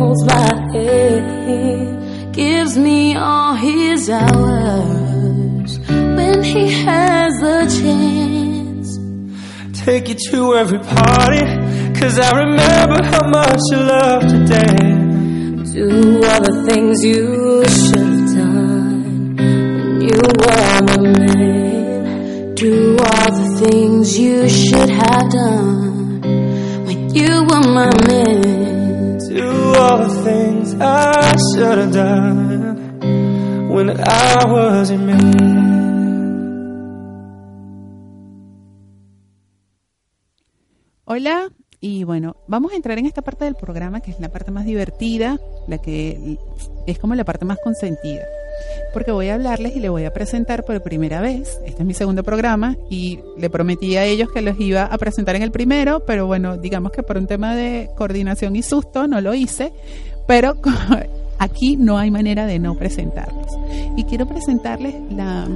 [0.00, 8.88] Holds my hand, gives me all his hours when he has the chance.
[9.84, 11.44] Take you to every party,
[12.00, 15.72] cause I remember how much you loved to dance.
[15.74, 15.86] Do
[16.28, 22.54] all the things you should have done when you were my man.
[22.54, 26.22] Do all the things you should have done
[26.86, 28.69] when you were my man.
[29.40, 35.60] Do all the things I should have done when I was your man.
[41.06, 41.48] Hola,
[41.82, 44.66] y bueno, vamos a entrar en esta parte del programa que es la parte más
[44.66, 46.36] divertida, la que
[46.86, 48.22] es como la parte más consentida.
[48.92, 51.58] Porque voy a hablarles y les voy a presentar por primera vez.
[51.64, 55.36] Este es mi segundo programa y le prometí a ellos que los iba a presentar
[55.36, 59.22] en el primero, pero bueno, digamos que por un tema de coordinación y susto no
[59.22, 59.72] lo hice.
[60.26, 60.56] Pero
[61.38, 63.48] aquí no hay manera de no presentarlos.
[63.96, 65.48] Y quiero presentarles la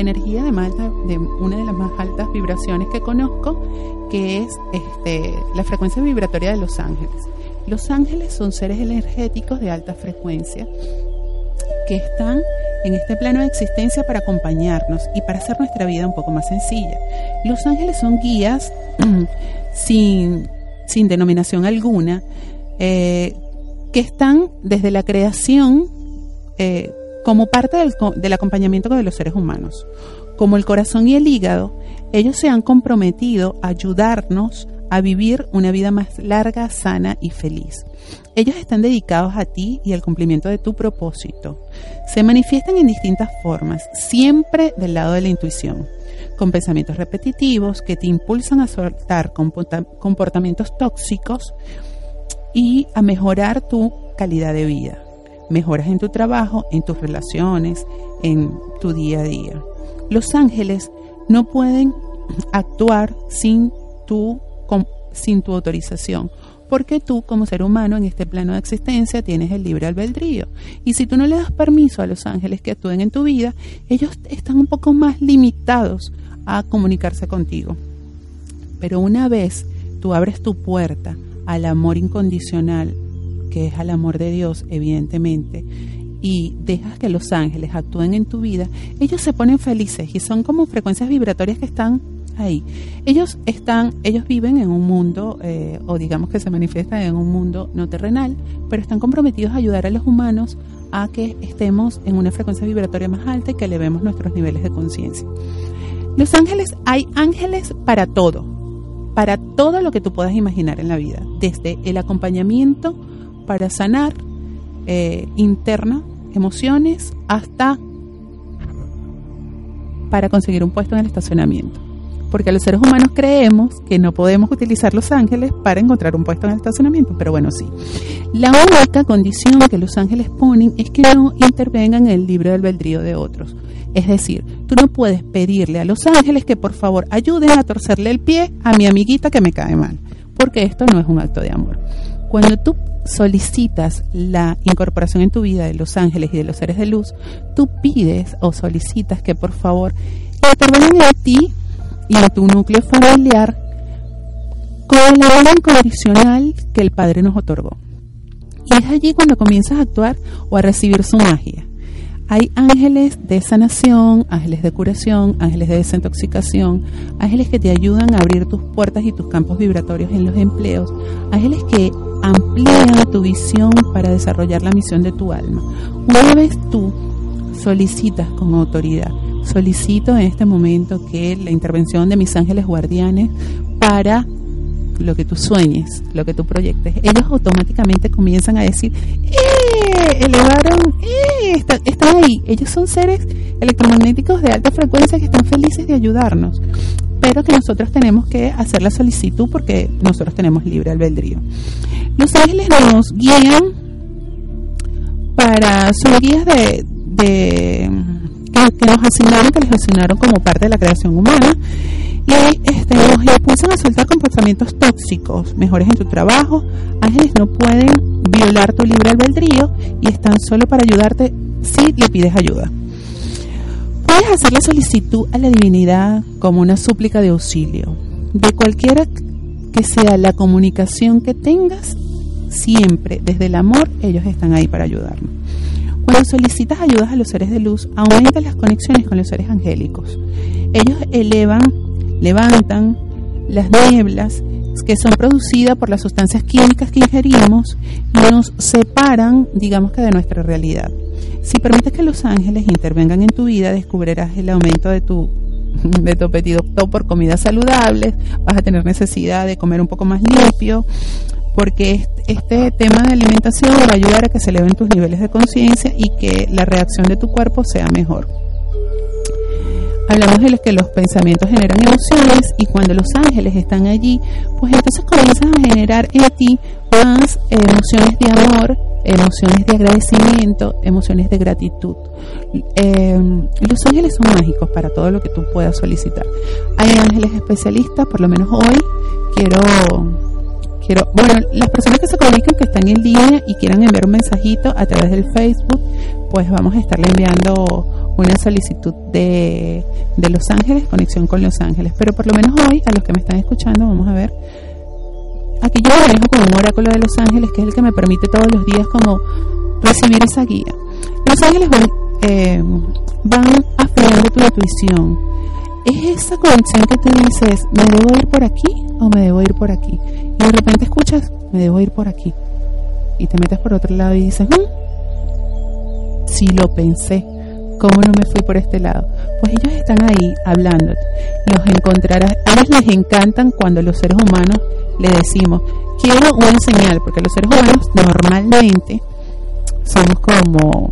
[0.00, 0.72] energía de, más,
[1.06, 6.50] de una de las más altas vibraciones que conozco, que es este, la frecuencia vibratoria
[6.50, 7.28] de los ángeles.
[7.66, 10.66] Los ángeles son seres energéticos de alta frecuencia
[11.86, 12.40] que están
[12.84, 16.48] en este plano de existencia para acompañarnos y para hacer nuestra vida un poco más
[16.48, 16.98] sencilla.
[17.44, 18.72] Los ángeles son guías
[19.74, 20.48] sin,
[20.86, 22.22] sin denominación alguna,
[22.78, 23.34] eh,
[23.92, 25.88] que están desde la creación
[26.58, 26.92] eh,
[27.24, 29.86] como parte del, del acompañamiento de los seres humanos.
[30.36, 31.72] Como el corazón y el hígado,
[32.12, 37.86] ellos se han comprometido a ayudarnos a vivir una vida más larga, sana y feliz.
[38.34, 41.58] Ellos están dedicados a ti y al cumplimiento de tu propósito.
[42.12, 45.86] Se manifiestan en distintas formas, siempre del lado de la intuición,
[46.36, 51.54] con pensamientos repetitivos que te impulsan a soltar comportamientos tóxicos
[52.52, 55.04] y a mejorar tu calidad de vida.
[55.50, 57.86] Mejoras en tu trabajo, en tus relaciones,
[58.22, 59.62] en tu día a día.
[60.08, 60.90] Los ángeles
[61.28, 61.92] no pueden
[62.52, 63.72] actuar sin
[64.06, 64.40] tu,
[65.12, 66.30] sin tu autorización,
[66.68, 70.46] porque tú como ser humano en este plano de existencia tienes el libre albedrío.
[70.84, 73.54] Y si tú no le das permiso a los ángeles que actúen en tu vida,
[73.88, 76.12] ellos están un poco más limitados
[76.46, 77.76] a comunicarse contigo.
[78.78, 79.66] Pero una vez
[80.00, 82.94] tú abres tu puerta al amor incondicional,
[83.50, 85.64] que es al amor de Dios, evidentemente,
[86.22, 90.42] y dejas que los ángeles actúen en tu vida, ellos se ponen felices y son
[90.42, 92.00] como frecuencias vibratorias que están
[92.36, 92.62] ahí.
[93.06, 97.30] Ellos están, ellos viven en un mundo, eh, o digamos que se manifiestan en un
[97.30, 98.36] mundo no terrenal,
[98.68, 100.58] pero están comprometidos a ayudar a los humanos
[100.92, 104.70] a que estemos en una frecuencia vibratoria más alta y que elevemos nuestros niveles de
[104.70, 105.26] conciencia.
[106.16, 108.44] Los ángeles, hay ángeles para todo,
[109.14, 112.96] para todo lo que tú puedas imaginar en la vida, desde el acompañamiento
[113.50, 114.14] para sanar
[114.86, 117.76] eh, interna, emociones, hasta
[120.08, 121.80] para conseguir un puesto en el estacionamiento.
[122.30, 126.46] Porque los seres humanos creemos que no podemos utilizar los ángeles para encontrar un puesto
[126.46, 127.66] en el estacionamiento, pero bueno, sí.
[128.32, 133.02] La única condición que los ángeles ponen es que no intervengan en el libre albedrío
[133.02, 133.56] de otros.
[133.94, 138.12] Es decir, tú no puedes pedirle a los ángeles que por favor ayuden a torcerle
[138.12, 139.98] el pie a mi amiguita que me cae mal,
[140.36, 141.80] porque esto no es un acto de amor.
[142.28, 146.76] Cuando tú solicitas la incorporación en tu vida de los ángeles y de los seres
[146.76, 147.14] de luz,
[147.56, 149.94] tú pides o solicitas que por favor
[150.52, 151.52] intervengan en ti
[152.08, 153.56] y en tu núcleo familiar
[154.86, 157.76] con la obra incondicional que el Padre nos otorgó.
[158.66, 160.16] Y es allí cuando comienzas a actuar
[160.48, 161.69] o a recibir su magia.
[162.32, 166.84] Hay ángeles de sanación, ángeles de curación, ángeles de desintoxicación,
[167.18, 170.94] ángeles que te ayudan a abrir tus puertas y tus campos vibratorios en los empleos,
[171.32, 171.90] ángeles que
[172.22, 175.60] amplían tu visión para desarrollar la misión de tu alma.
[176.06, 176.92] Una vez tú
[177.60, 179.10] solicitas con autoridad,
[179.42, 183.28] solicito en este momento que la intervención de mis ángeles guardianes
[183.80, 184.24] para
[185.00, 188.92] lo que tú sueñes, lo que tú proyectes, ellos automáticamente comienzan a decir,
[189.24, 190.18] ¡eh!
[190.20, 191.52] Elevaron, ¡eh!
[191.56, 192.42] Está- están ahí.
[192.46, 193.26] Ellos son seres
[193.60, 196.60] electromagnéticos de alta frecuencia que están felices de ayudarnos,
[197.20, 201.38] pero que nosotros tenemos que hacer la solicitud porque nosotros tenemos libre albedrío.
[202.16, 203.62] Los ángeles nos guían
[205.36, 207.90] para sus guías de, de
[208.78, 211.56] que nos asignaron, que les asignaron como parte de la creación humana
[212.26, 216.64] y este, nos impulsan a soltar comportamientos tóxicos, mejores en tu trabajo.
[217.00, 222.34] Ángeles no pueden violar tu libre albedrío y están solo para ayudarte si le pides
[222.36, 222.70] ayuda.
[224.06, 227.96] Puedes hacer la solicitud a la divinidad como una súplica de auxilio.
[228.32, 229.06] De cualquiera
[229.72, 231.96] que sea la comunicación que tengas,
[232.48, 235.30] siempre desde el amor ellos están ahí para ayudarnos.
[236.04, 240.18] Cuando solicitas ayudas a los seres de luz, aumenta las conexiones con los seres angélicos.
[240.72, 241.62] Ellos elevan,
[242.20, 242.96] levantan
[243.48, 244.42] las nieblas
[244.86, 247.76] que son producidas por las sustancias químicas que ingerimos
[248.14, 250.90] y nos separan, digamos que, de nuestra realidad.
[251.42, 255.28] Si permites que los ángeles intervengan en tu vida, descubrirás el aumento de tu
[256.02, 258.14] de tu apetito por comidas saludables,
[258.44, 260.84] vas a tener necesidad de comer un poco más limpio,
[261.54, 265.20] porque est- este tema de alimentación va a ayudar a que se eleven tus niveles
[265.20, 268.26] de conciencia y que la reacción de tu cuerpo sea mejor.
[270.10, 274.20] Hablamos de los que los pensamientos generan emociones y cuando los ángeles están allí,
[274.58, 276.58] pues entonces comienzan a generar en ti
[276.90, 281.94] más emociones de amor, emociones de agradecimiento, emociones de gratitud.
[282.74, 283.20] Eh,
[283.60, 286.26] los ángeles son mágicos para todo lo que tú puedas solicitar.
[286.76, 288.80] Hay ángeles especialistas, por lo menos hoy
[289.36, 289.60] quiero
[290.90, 294.10] quiero, bueno, las personas que se comunican que están en línea y quieran enviar un
[294.10, 295.80] mensajito a través del Facebook,
[296.30, 299.84] pues vamos a estarle enviando una solicitud de,
[300.16, 301.92] de Los Ángeles, conexión con Los Ángeles.
[301.96, 304.32] Pero por lo menos hoy, a los que me están escuchando, vamos a ver.
[305.62, 308.26] Aquí yo manejo con un oráculo de Los Ángeles, que es el que me permite
[308.26, 309.20] todos los días como
[309.82, 310.74] recibir esa guía.
[311.24, 311.88] Los ángeles van,
[312.22, 312.64] eh,
[313.22, 313.44] van
[314.32, 315.18] tu intuición.
[315.84, 319.54] Es esa conexión que tú dices, ¿me debo ir por aquí o me debo ir
[319.54, 319.98] por aquí?
[320.04, 322.34] Y de repente escuchas, me debo ir por aquí.
[323.18, 327.24] Y te metes por otro lado y dices, "Mm, si lo pensé,
[327.78, 329.06] ¿cómo no me fui por este lado?
[329.40, 331.00] Pues ellos están ahí hablándote.
[331.46, 332.32] Los encontrarás.
[332.46, 334.60] A ellos les encantan cuando los seres humanos
[334.98, 335.62] le decimos,
[336.02, 339.02] quiero una señal, porque los seres humanos normalmente
[339.84, 340.90] somos como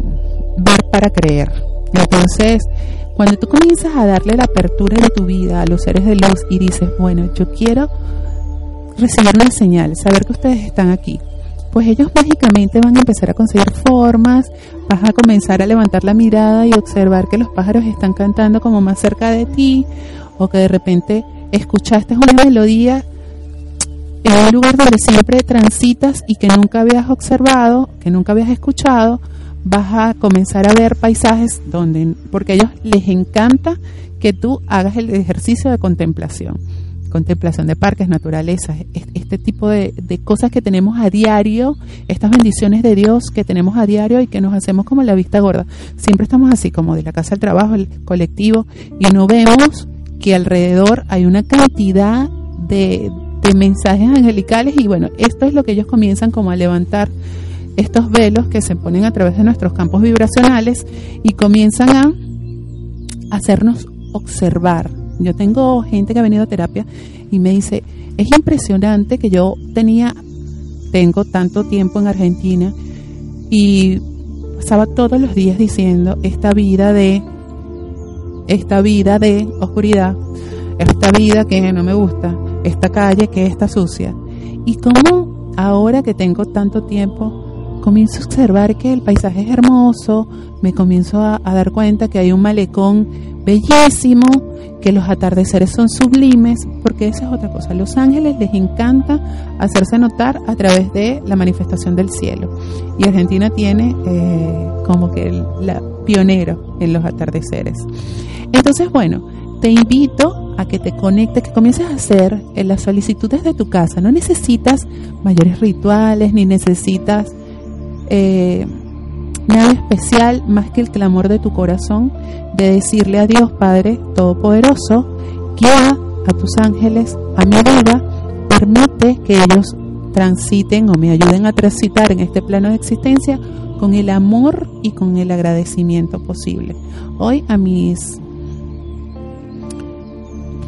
[0.58, 1.52] ver para creer.
[1.92, 2.62] Entonces,
[3.18, 6.46] cuando tú comienzas a darle la apertura de tu vida a los seres de luz
[6.50, 7.90] y dices, bueno, yo quiero
[8.96, 11.18] recibir una señal, saber que ustedes están aquí,
[11.72, 14.46] pues ellos mágicamente van a empezar a conseguir formas,
[14.88, 18.80] vas a comenzar a levantar la mirada y observar que los pájaros están cantando como
[18.80, 19.84] más cerca de ti,
[20.38, 23.04] o que de repente escuchaste una melodía
[24.22, 29.20] en un lugar donde siempre transitas y que nunca habías observado, que nunca habías escuchado,
[29.68, 33.76] vas a comenzar a ver paisajes donde, porque a ellos les encanta
[34.20, 36.58] que tú hagas el ejercicio de contemplación,
[37.10, 41.76] contemplación de parques, naturaleza, es- este tipo de, de cosas que tenemos a diario,
[42.08, 45.40] estas bendiciones de Dios que tenemos a diario y que nos hacemos como la vista
[45.40, 45.66] gorda.
[45.96, 48.66] Siempre estamos así, como de la casa al trabajo, el colectivo,
[48.98, 49.86] y no vemos
[50.18, 52.28] que alrededor hay una cantidad
[52.68, 53.10] de,
[53.42, 57.08] de mensajes angelicales y bueno, esto es lo que ellos comienzan como a levantar
[57.78, 60.84] estos velos que se ponen a través de nuestros campos vibracionales
[61.22, 62.12] y comienzan a
[63.30, 64.90] hacernos observar.
[65.20, 66.84] Yo tengo gente que ha venido a terapia
[67.30, 67.84] y me dice,
[68.16, 70.12] es impresionante que yo tenía,
[70.90, 72.74] tengo tanto tiempo en Argentina
[73.48, 74.00] y
[74.56, 77.22] pasaba todos los días diciendo esta vida de,
[78.48, 80.16] esta vida de oscuridad,
[80.80, 84.16] esta vida que no me gusta, esta calle que está sucia.
[84.64, 87.47] Y como ahora que tengo tanto tiempo,
[87.88, 90.28] comienzo a observar que el paisaje es hermoso,
[90.60, 93.08] me comienzo a, dar cuenta que hay un malecón
[93.46, 94.26] bellísimo,
[94.82, 97.72] que los atardeceres son sublimes, porque esa es otra cosa.
[97.72, 99.18] Los ángeles les encanta
[99.58, 102.58] hacerse notar a través de la manifestación del cielo.
[102.98, 107.78] Y Argentina tiene eh, como que el la, pionero en los atardeceres.
[108.52, 109.26] Entonces, bueno,
[109.62, 113.70] te invito a que te conectes, que comiences a hacer en las solicitudes de tu
[113.70, 114.02] casa.
[114.02, 114.86] No necesitas
[115.24, 117.32] mayores rituales, ni necesitas
[118.10, 118.66] eh,
[119.46, 122.12] nada especial más que el clamor de tu corazón
[122.54, 125.16] de decirle a Dios Padre Todopoderoso,
[125.56, 125.96] guía
[126.26, 128.02] a tus ángeles a mi vida,
[128.48, 129.74] permite que ellos
[130.12, 133.38] transiten o me ayuden a transitar en este plano de existencia
[133.78, 136.74] con el amor y con el agradecimiento posible.
[137.18, 138.20] Hoy a mis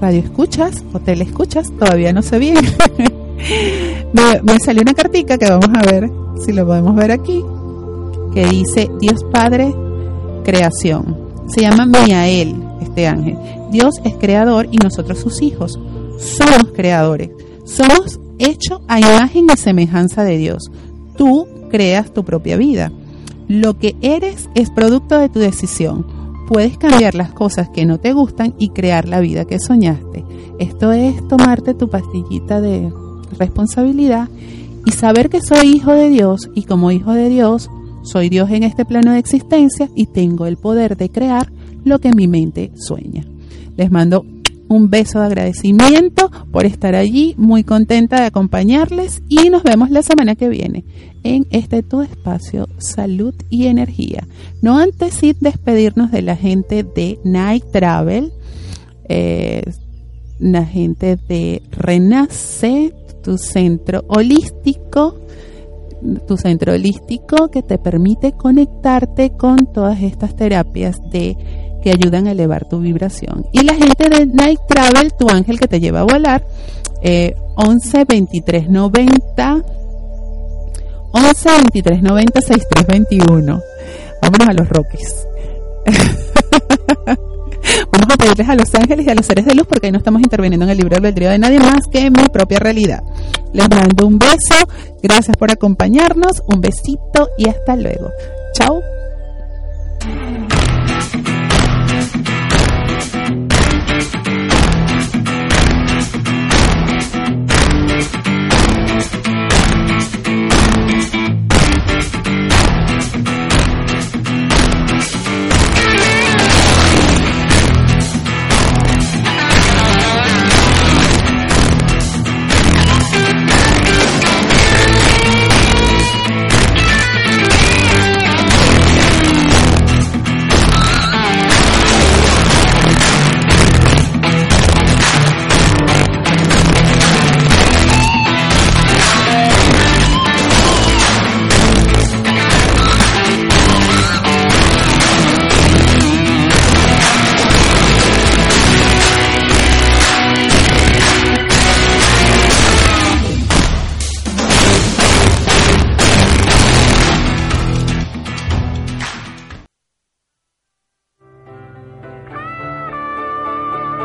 [0.01, 2.57] radioescuchas o teleescuchas, todavía no sé bien,
[4.13, 6.11] me, me salió una cartica que vamos a ver
[6.45, 7.45] si lo podemos ver aquí,
[8.33, 9.75] que dice Dios Padre,
[10.45, 11.17] creación.
[11.49, 13.37] Se llama Miael, este ángel.
[13.71, 15.79] Dios es creador y nosotros sus hijos.
[16.19, 17.31] Somos creadores.
[17.65, 20.71] Somos hechos a imagen y semejanza de Dios.
[21.17, 22.93] Tú creas tu propia vida.
[23.49, 26.07] Lo que eres es producto de tu decisión.
[26.49, 30.25] Puedes cambiar las cosas que no te gustan y crear la vida que soñaste.
[30.59, 32.93] Esto es tomarte tu pastillita de
[33.39, 34.29] responsabilidad
[34.87, 37.71] y saber que soy hijo de Dios y como hijo de Dios
[38.03, 41.53] soy Dios en este plano de existencia y tengo el poder de crear
[41.85, 43.25] lo que mi mente sueña.
[43.77, 44.25] Les mando
[44.69, 50.03] un beso de agradecimiento por estar allí, muy contenta de acompañarles y nos vemos la
[50.03, 50.85] semana que viene
[51.25, 54.27] en este tu espacio Salud y Energía.
[54.63, 58.33] No antes sin despedirnos de la gente de Night Travel,
[59.09, 59.63] eh,
[60.39, 65.17] la gente de Renace, tu centro holístico,
[66.27, 71.37] tu centro holístico que te permite conectarte con todas estas terapias de
[71.83, 73.47] que ayudan a elevar tu vibración.
[73.53, 76.45] Y la gente de Night Travel, tu ángel que te lleva a volar,
[77.03, 79.63] eh, 11 23 90
[81.13, 83.61] 11 23 90 63 21.
[84.23, 85.27] Vámonos a los Rockies.
[87.93, 89.99] Vamos a pedirles a los ángeles y a los seres de luz porque ahí no
[89.99, 93.03] estamos interviniendo en el libro del trío de nadie más que en mi propia realidad.
[93.53, 94.55] Les mando un beso,
[95.03, 98.11] gracias por acompañarnos, un besito y hasta luego.
[98.55, 98.81] Chao.